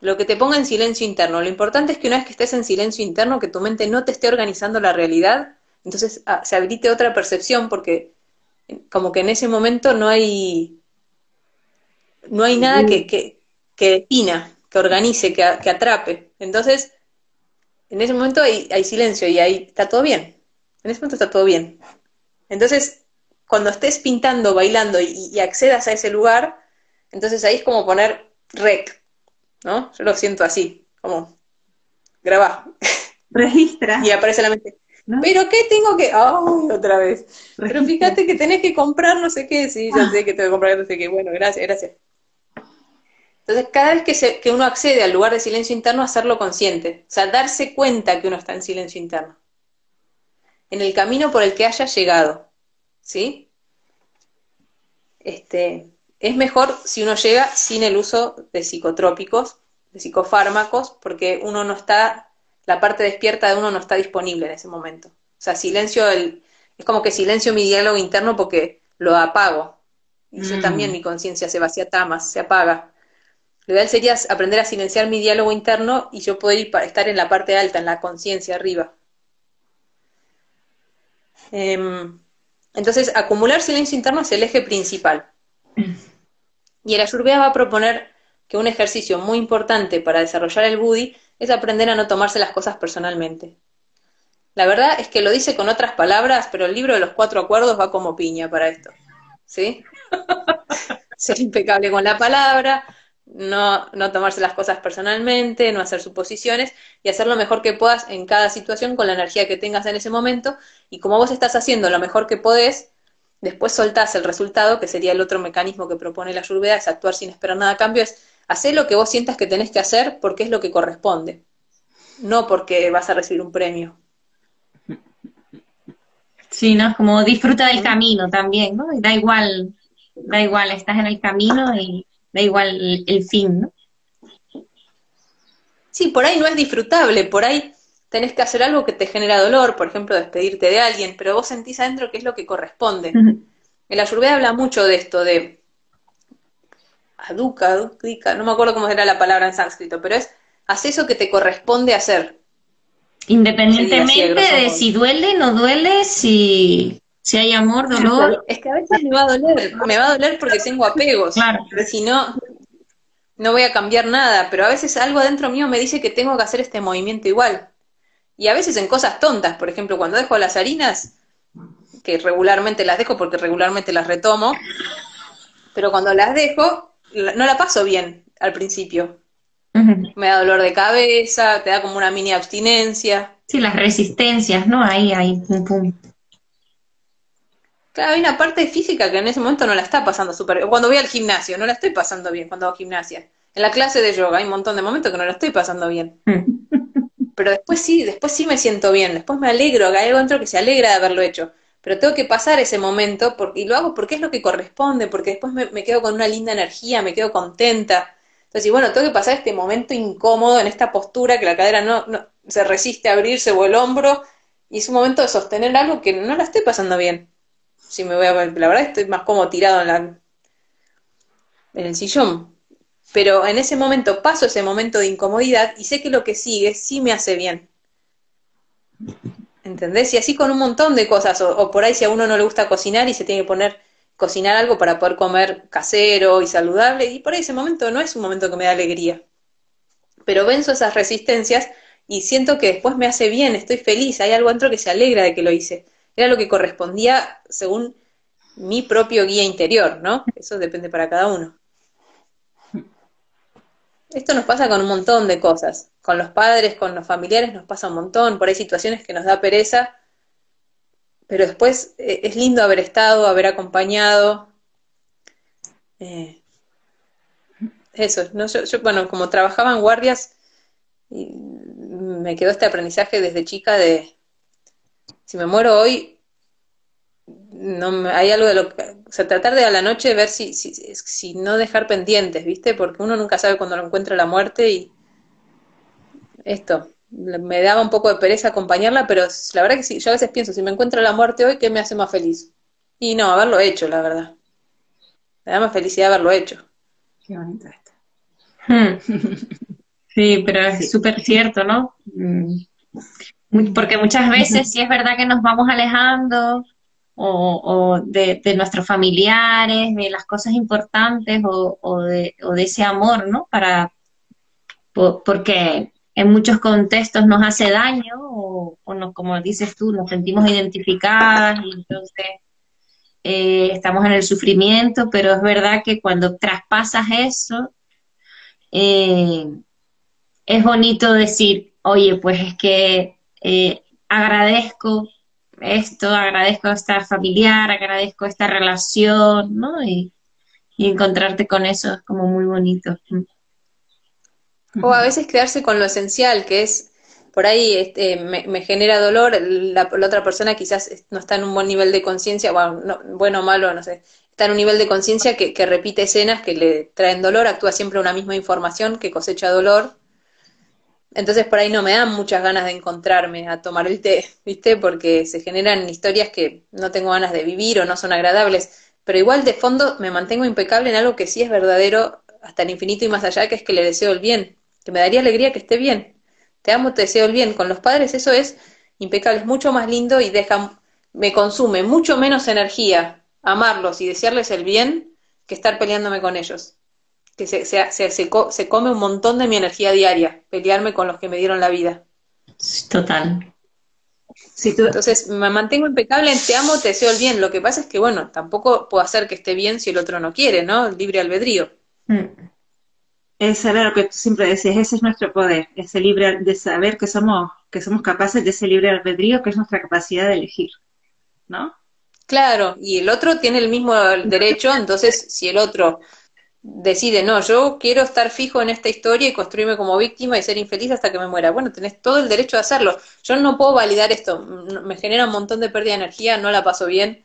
[0.02, 1.42] Lo que te ponga en silencio interno.
[1.42, 4.06] Lo importante es que una vez que estés en silencio interno, que tu mente no
[4.06, 8.14] te esté organizando la realidad, entonces ah, se habilite otra percepción porque
[8.90, 10.80] como que en ese momento no hay
[12.30, 13.40] no hay nada que, que,
[13.76, 16.32] que defina, que organice, que, que, atrape.
[16.40, 16.94] Entonces,
[17.90, 20.36] en ese momento hay, hay silencio y ahí está todo bien.
[20.84, 21.80] En ese momento está todo bien.
[22.50, 22.99] Entonces,
[23.50, 26.64] cuando estés pintando, bailando y, accedas a ese lugar,
[27.10, 29.04] entonces ahí es como poner rec,
[29.64, 29.92] ¿no?
[29.98, 31.36] Yo lo siento así, como
[32.22, 32.72] graba.
[33.32, 34.02] Registra.
[34.06, 34.78] y aparece la mente.
[35.24, 36.12] ¿Pero qué tengo que...?
[36.14, 37.26] ¡Ay, otra vez!
[37.58, 39.68] Pero fíjate que tenés que comprar no sé qué.
[39.68, 41.08] Sí, ya sé que tengo que comprar no sé qué.
[41.08, 41.94] Bueno, gracias, gracias.
[43.48, 47.06] Entonces, cada vez que, se, que uno accede al lugar de silencio interno, hacerlo consciente.
[47.08, 49.36] O sea, darse cuenta que uno está en silencio interno.
[50.70, 52.49] En el camino por el que haya llegado.
[53.10, 53.50] ¿Sí?
[55.20, 55.90] Este,
[56.20, 59.58] es mejor si uno llega sin el uso de psicotrópicos,
[59.92, 62.32] de psicofármacos, porque uno no está,
[62.68, 65.08] la parte despierta de uno no está disponible en ese momento.
[65.08, 66.44] O sea, silencio, el,
[66.78, 69.80] es como que silencio mi diálogo interno porque lo apago.
[70.32, 70.94] Y yo también mm.
[70.94, 72.94] mi conciencia se vacía tamas, se apaga.
[73.66, 77.10] Lo ideal sería aprender a silenciar mi diálogo interno y yo poder ir para estar
[77.10, 78.94] en la parte alta, en la conciencia arriba.
[81.52, 82.20] Em,
[82.74, 85.30] entonces, acumular silencio interno es el eje principal.
[86.84, 88.10] Y el Ayurveda va a proponer
[88.48, 92.52] que un ejercicio muy importante para desarrollar el Budi es aprender a no tomarse las
[92.52, 93.58] cosas personalmente.
[94.56, 97.42] La verdad es que lo dice con otras palabras, pero el libro de los cuatro
[97.42, 98.90] acuerdos va como piña para esto.
[99.46, 99.84] ¿Sí?
[101.18, 102.84] Ser impecable con la palabra,
[103.34, 106.74] no, no tomarse las cosas personalmente, no hacer suposiciones
[107.04, 109.96] y hacer lo mejor que puedas en cada situación con la energía que tengas en
[109.96, 110.58] ese momento.
[110.90, 112.92] Y como vos estás haciendo lo mejor que podés,
[113.42, 117.14] después soltás el resultado, que sería el otro mecanismo que propone la Ayurveda, es actuar
[117.14, 120.20] sin esperar nada a cambio, es hacé lo que vos sientas que tenés que hacer
[120.20, 121.44] porque es lo que corresponde,
[122.20, 123.96] no porque vas a recibir un premio.
[126.50, 126.96] Sí, ¿no?
[126.98, 128.88] Como disfruta del camino también, ¿no?
[128.96, 129.76] da igual,
[130.16, 133.74] da igual, estás en el camino y da igual el, el fin, ¿no?
[135.92, 137.74] Sí, por ahí no es disfrutable, por ahí
[138.10, 141.48] tenés que hacer algo que te genera dolor, por ejemplo, despedirte de alguien, pero vos
[141.48, 143.14] sentís adentro que es lo que corresponde.
[143.88, 145.60] El Ayurveda habla mucho de esto, de
[147.18, 150.30] aduka, aduka, no me acuerdo cómo era la palabra en sánscrito, pero es
[150.68, 152.40] haz eso que te corresponde hacer.
[153.28, 158.44] Independientemente de si duele, no duele, si, si hay amor, dolor.
[158.48, 161.36] Es que a veces me va a doler, me va a doler porque tengo apegos.
[161.36, 161.60] Claro.
[161.86, 162.36] Si no,
[163.38, 166.36] no voy a cambiar nada, pero a veces algo adentro mío me dice que tengo
[166.36, 167.70] que hacer este movimiento igual.
[168.36, 171.18] Y a veces en cosas tontas, por ejemplo, cuando dejo las harinas,
[172.04, 174.56] que regularmente las dejo porque regularmente las retomo,
[175.76, 179.20] pero cuando las dejo, no la paso bien al principio.
[180.16, 183.36] Me da dolor de cabeza, te da como una mini abstinencia.
[183.48, 184.84] Sí, las resistencias, ¿no?
[184.84, 185.94] Ahí, ahí, pum, pum.
[187.92, 190.70] Claro, hay una parte física que en ese momento no la está pasando súper bien.
[190.70, 193.28] Cuando voy al gimnasio, no la estoy pasando bien cuando hago gimnasia.
[193.56, 195.90] En la clase de yoga hay un montón de momentos que no la estoy pasando
[195.90, 196.22] bien.
[196.26, 196.60] Mm
[197.40, 200.42] pero después sí, después sí me siento bien, después me alegro, que hay algo dentro
[200.42, 203.78] que se alegra de haberlo hecho, pero tengo que pasar ese momento porque, y lo
[203.78, 207.14] hago porque es lo que corresponde, porque después me, quedo con una linda energía, me
[207.14, 208.14] quedo contenta.
[208.44, 211.80] Entonces, y bueno, tengo que pasar este momento incómodo en esta postura que la cadera
[211.82, 214.22] no, no se resiste a abrirse o el hombro,
[214.70, 217.30] y es un momento de sostener algo que no la estoy pasando bien.
[217.90, 220.20] Si me voy a, la verdad estoy más como tirado en la
[221.74, 222.60] en el sillón
[223.12, 226.76] pero en ese momento paso ese momento de incomodidad y sé que lo que sigue
[226.76, 227.70] sí me hace bien.
[229.64, 230.14] ¿Entendés?
[230.14, 232.44] Y así con un montón de cosas, o, por ahí si a uno no le
[232.44, 233.80] gusta cocinar y se tiene que poner
[234.16, 238.16] cocinar algo para poder comer casero y saludable, y por ahí ese momento no es
[238.16, 239.24] un momento que me da alegría.
[240.26, 241.70] Pero venzo esas resistencias
[242.08, 245.24] y siento que después me hace bien, estoy feliz, hay algo dentro que se alegra
[245.24, 245.86] de que lo hice.
[246.20, 247.96] Era lo que correspondía según
[248.58, 250.26] mi propio guía interior, ¿no?
[250.36, 251.58] Eso depende para cada uno.
[254.10, 255.92] Esto nos pasa con un montón de cosas.
[256.02, 258.38] Con los padres, con los familiares nos pasa un montón.
[258.38, 259.96] Por ahí situaciones que nos da pereza.
[261.26, 264.50] Pero después eh, es lindo haber estado, haber acompañado.
[266.00, 266.42] Eh,
[267.94, 268.46] eso, ¿no?
[268.48, 270.34] yo, bueno, como trabajaba en guardias,
[271.10, 274.19] me quedó este aprendizaje desde chica de,
[275.30, 276.18] si me muero hoy,
[277.52, 280.56] no hay algo de lo que, o sea, tratar de a la noche ver si,
[280.56, 282.74] si, si no dejar pendientes, ¿viste?
[282.74, 284.92] Porque uno nunca sabe cuándo lo encuentra la muerte y
[286.44, 290.14] esto, me daba un poco de pereza acompañarla, pero la verdad que sí, yo a
[290.14, 292.52] veces pienso, si me encuentro la muerte hoy, ¿qué me hace más feliz?
[292.98, 294.36] Y no, haberlo hecho, la verdad.
[295.46, 296.68] Me da más felicidad haberlo hecho.
[297.24, 297.92] Qué bonito esto.
[298.68, 298.98] Hmm.
[300.12, 301.96] Sí, pero es súper cierto, ¿no?
[302.06, 302.56] Mm.
[303.74, 306.64] Porque muchas veces sí es verdad que nos vamos alejando,
[307.22, 313.48] o, de, nuestros familiares, de las cosas importantes o, de, ese amor, ¿no?
[313.52, 313.94] Para,
[314.94, 321.60] porque en muchos contextos nos hace daño o, no, como dices tú, nos sentimos identificadas
[321.64, 322.26] y entonces
[323.24, 327.74] eh, estamos en el sufrimiento, pero es verdad que cuando traspasas eso,
[328.72, 329.46] eh,
[330.46, 335.10] es bonito decir, oye, pues es que eh, agradezco
[335.62, 339.84] esto, agradezco esta familiar, agradezco esta relación, ¿no?
[339.84, 340.14] Y,
[340.78, 342.98] encontrarte con eso es como muy bonito.
[344.82, 346.92] O a veces quedarse con lo esencial, que es,
[347.34, 351.68] por ahí este, me, genera dolor, la, otra persona quizás no está en un buen
[351.68, 355.36] nivel de conciencia, bueno, bueno o malo, no sé, está en un nivel de conciencia
[355.36, 359.50] que, que repite escenas que le traen dolor, actúa siempre una misma información que cosecha
[359.50, 359.99] dolor
[361.12, 364.78] entonces por ahí no me dan muchas ganas de encontrarme a tomar el té, ¿viste?
[364.78, 368.94] Porque se generan historias que no tengo ganas de vivir o no son agradables.
[369.04, 372.70] Pero igual de fondo me mantengo impecable en algo que sí es verdadero hasta el
[372.70, 375.52] infinito y más allá, que es que le deseo el bien, que me daría alegría
[375.52, 376.22] que esté bien.
[376.62, 377.54] Te amo, te deseo el bien.
[377.54, 378.58] Con los padres eso es
[379.00, 380.82] impecable, es mucho más lindo y deja,
[381.14, 385.16] me consume mucho menos energía amarlos y desearles el bien
[385.48, 386.79] que estar peleándome con ellos
[387.40, 391.20] que se, se, se, se, come un montón de mi energía diaria, pelearme con los
[391.20, 392.04] que me dieron la vida.
[392.90, 393.54] Total.
[394.62, 397.40] Entonces me mantengo impecable te amo, te deseo el bien.
[397.40, 400.20] Lo que pasa es que, bueno, tampoco puedo hacer que esté bien si el otro
[400.20, 400.92] no quiere, ¿no?
[400.92, 401.72] libre albedrío.
[402.08, 402.26] Mm.
[403.40, 406.98] Eso era lo que tú siempre decías, ese es nuestro poder, ese libre de saber
[406.98, 410.72] que somos, que somos capaces de ese libre albedrío, que es nuestra capacidad de elegir,
[411.48, 411.74] ¿no?
[412.26, 416.02] Claro, y el otro tiene el mismo derecho, entonces si el otro
[416.62, 420.58] decide, no, yo quiero estar fijo en esta historia y construirme como víctima y ser
[420.58, 421.52] infeliz hasta que me muera.
[421.52, 422.98] Bueno, tenés todo el derecho a hacerlo.
[423.24, 426.64] Yo no puedo validar esto, me genera un montón de pérdida de energía, no la
[426.64, 427.24] paso bien.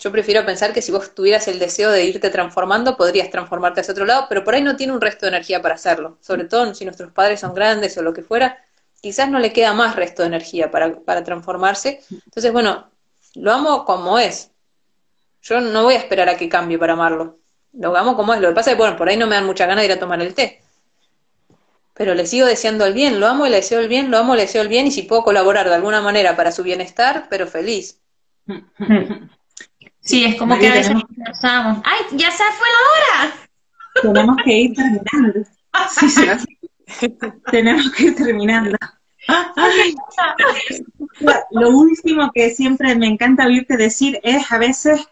[0.00, 3.92] Yo prefiero pensar que si vos tuvieras el deseo de irte transformando, podrías transformarte hacia
[3.92, 6.18] otro lado, pero por ahí no tiene un resto de energía para hacerlo.
[6.20, 8.58] Sobre todo si nuestros padres son grandes o lo que fuera,
[9.00, 12.00] quizás no le queda más resto de energía para, para transformarse.
[12.10, 12.90] Entonces, bueno,
[13.34, 14.50] lo amo como es.
[15.42, 17.38] Yo no voy a esperar a que cambie para amarlo
[17.78, 18.40] lo amo como es.
[18.40, 19.92] Lo que pasa es que, bueno, por ahí no me dan mucha ganas de ir
[19.92, 20.62] a tomar el té.
[21.94, 24.34] Pero le sigo deseando el bien, lo amo y le deseo el bien, lo amo,
[24.34, 27.46] le deseo el bien, y si puedo colaborar de alguna manera para su bienestar, pero
[27.46, 28.00] feliz.
[30.04, 30.94] Sí, es como que a veces
[31.24, 33.34] pensamos, ¡ay, ya se fue la hora!
[34.02, 35.48] Tenemos que ir terminando.
[35.98, 36.26] Sí, sí.
[37.50, 38.76] Tenemos que ir terminando.
[41.52, 45.08] Lo último que siempre me encanta oírte decir es a veces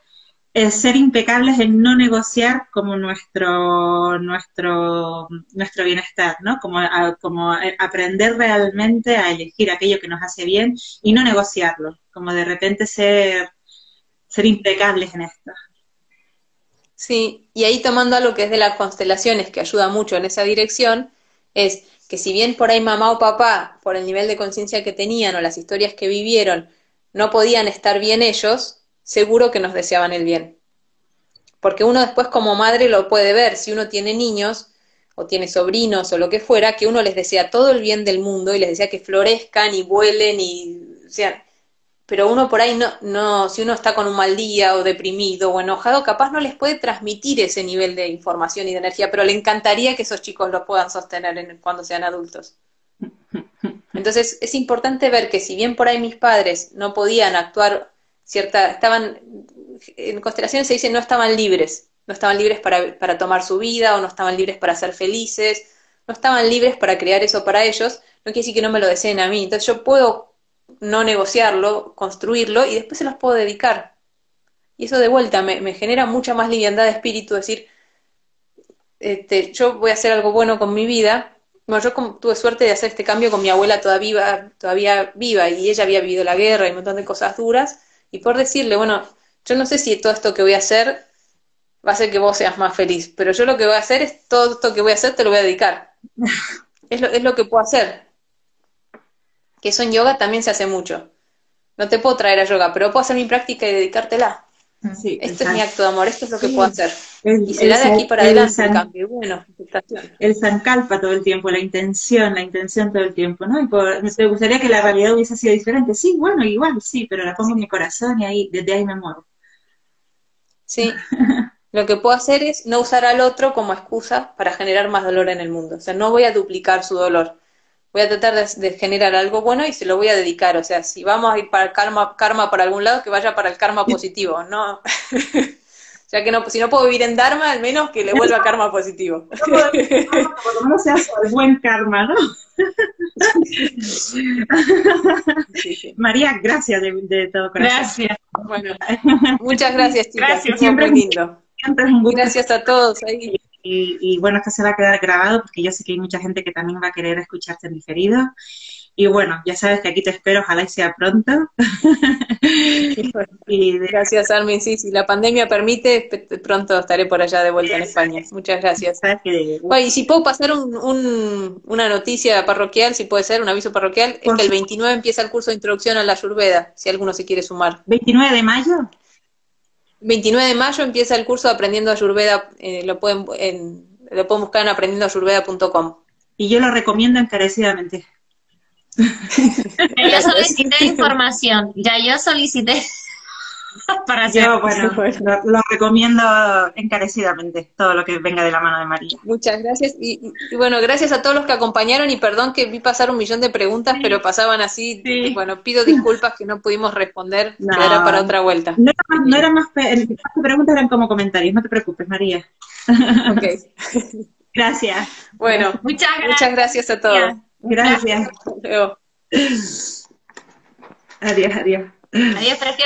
[0.71, 6.59] ser impecables en no negociar como nuestro, nuestro, nuestro bienestar, ¿no?
[6.61, 6.79] Como,
[7.21, 12.45] como aprender realmente a elegir aquello que nos hace bien y no negociarlo, como de
[12.45, 13.51] repente ser,
[14.29, 15.53] ser impecables en esto.
[16.95, 20.45] Sí, y ahí tomando algo que es de las constelaciones, que ayuda mucho en esa
[20.45, 21.11] dirección,
[21.55, 24.93] es que si bien por ahí mamá o papá, por el nivel de conciencia que
[24.93, 26.69] tenían o las historias que vivieron,
[27.15, 30.59] no podían estar bien ellos, seguro que nos deseaban el bien.
[31.61, 34.73] Porque uno después como madre lo puede ver, si uno tiene niños
[35.15, 38.19] o tiene sobrinos o lo que fuera, que uno les desea todo el bien del
[38.19, 41.35] mundo y les desea que florezcan y vuelen y sean...
[42.05, 45.53] Pero uno por ahí no, no, si uno está con un mal día o deprimido
[45.53, 49.25] o enojado, capaz no les puede transmitir ese nivel de información y de energía, pero
[49.25, 52.57] le encantaría que esos chicos lo puedan sostener cuando sean adultos.
[53.95, 57.93] Entonces es importante ver que si bien por ahí mis padres no podían actuar
[58.25, 59.21] cierta, estaban,
[59.97, 63.97] en constelaciones se dice no estaban libres, no estaban libres para, para tomar su vida
[63.97, 65.65] o no estaban libres para ser felices,
[66.07, 68.87] no estaban libres para crear eso para ellos, no quiere decir que no me lo
[68.87, 70.35] deseen a mí, entonces yo puedo
[70.81, 73.97] no negociarlo, construirlo y después se los puedo dedicar.
[74.77, 77.69] Y eso de vuelta me, genera mucha más liviandad de espíritu, decir,
[78.99, 81.37] este, yo voy a hacer algo bueno con mi vida.
[81.67, 85.71] Bueno, yo tuve suerte de hacer este cambio con mi abuela todavía, todavía viva y
[85.71, 87.81] ella había vivido la guerra y un montón de cosas duras
[88.13, 89.03] y por decirle, bueno,
[89.45, 91.05] yo no sé si todo esto que voy a hacer
[91.85, 94.03] va a hacer que vos seas más feliz, pero yo lo que voy a hacer
[94.03, 95.95] es todo esto que voy a hacer te lo voy a dedicar.
[96.91, 98.07] es, lo, es lo que puedo hacer.
[99.61, 101.11] Que eso en yoga también se hace mucho.
[101.77, 104.45] No te puedo traer a yoga, pero puedo hacer mi práctica y dedicártela.
[105.01, 106.93] Sí, este es mi acto de amor, esto es lo que puedo hacer.
[107.25, 109.09] Y será de aquí para adelante el cambio.
[109.09, 109.45] Bueno,
[110.19, 113.61] el zancalpa todo el tiempo, la intención, la intención todo el tiempo, ¿no?
[113.61, 115.95] Y me gustaría que la realidad hubiese sido diferente.
[115.95, 118.97] Sí, bueno, igual, sí, pero la pongo en mi corazón y ahí, desde ahí me
[118.97, 119.27] muevo.
[120.65, 120.93] Sí.
[121.73, 125.31] Lo que puedo hacer es no usar al otro como excusa para generar más dolor
[125.31, 125.77] en el mundo.
[125.77, 127.39] O sea, no voy a duplicar su dolor
[127.93, 130.57] voy a tratar de, generar algo bueno y se lo voy a dedicar.
[130.57, 133.35] O sea, si vamos a ir para el karma, karma para algún lado, que vaya
[133.35, 134.81] para el karma positivo, ¿no?
[136.13, 138.43] o sea, que no, si no puedo vivir en Dharma, al menos que le vuelva
[138.43, 139.31] karma positivo.
[139.47, 140.95] por lo menos sea
[141.25, 142.15] el buen karma, ¿no?
[145.97, 147.79] María, gracias de, todo corazón.
[147.79, 148.19] Gracias.
[148.45, 148.75] Bueno,
[149.41, 150.29] muchas gracias, chicas.
[150.29, 151.43] Gracias, siempre lindo.
[151.57, 152.19] Siempre un gusto.
[152.19, 153.03] Gracias a todos.
[153.05, 153.41] Ahí.
[153.63, 156.45] Y, bueno, esto se va a quedar grabado porque yo sé que hay mucha gente
[156.45, 158.19] que también va a querer escucharte en diferido.
[158.95, 161.33] Y bueno, ya sabes que aquí te espero, ojalá y sea pronto.
[163.47, 164.61] y Gracias, Armin.
[164.61, 168.23] Sí, si la pandemia permite, pronto estaré por allá de vuelta en España.
[168.33, 169.01] Muchas gracias.
[169.25, 174.33] y si puedo pasar un, una noticia parroquial, si puede ser, un aviso parroquial, es
[174.35, 177.43] que el 29 empieza el curso de introducción a la Ayurveda, si alguno se quiere
[177.43, 177.83] sumar.
[177.87, 178.91] ¿29 de mayo?
[180.01, 183.25] 29 de mayo empieza el curso de Aprendiendo Ayurveda, eh, lo, pueden,
[184.11, 185.97] lo pueden buscar en aprendiendoayurveda.com.
[186.37, 188.05] Y yo lo recomiendo encarecidamente.
[188.97, 192.83] Ya solicité información, ya yo solicité
[194.07, 194.91] para Yo, bueno,
[195.45, 196.23] lo, recomiendo
[196.75, 199.19] encarecidamente, todo lo que venga de la mano de María.
[199.25, 199.95] Muchas gracias.
[200.01, 200.21] Y,
[200.57, 203.51] bueno, gracias a todos los que acompañaron y perdón que vi pasar un millón de
[203.51, 205.03] preguntas, pero pasaban así.
[205.35, 207.75] Bueno, pido disculpas que no pudimos responder, no.
[207.75, 208.75] era para otra vuelta.
[208.77, 208.93] No,
[209.27, 212.47] no eran más, preguntas, eran como comentarios, no te preocupes, María.
[213.31, 213.45] Ok.
[214.55, 215.09] gracias.
[215.33, 217.19] Bueno, muchas gracias, muchas gracias a todos.
[217.19, 217.52] Gracias.
[221.21, 221.91] Adiós, adiós.
[222.13, 222.77] Adiós, prefiero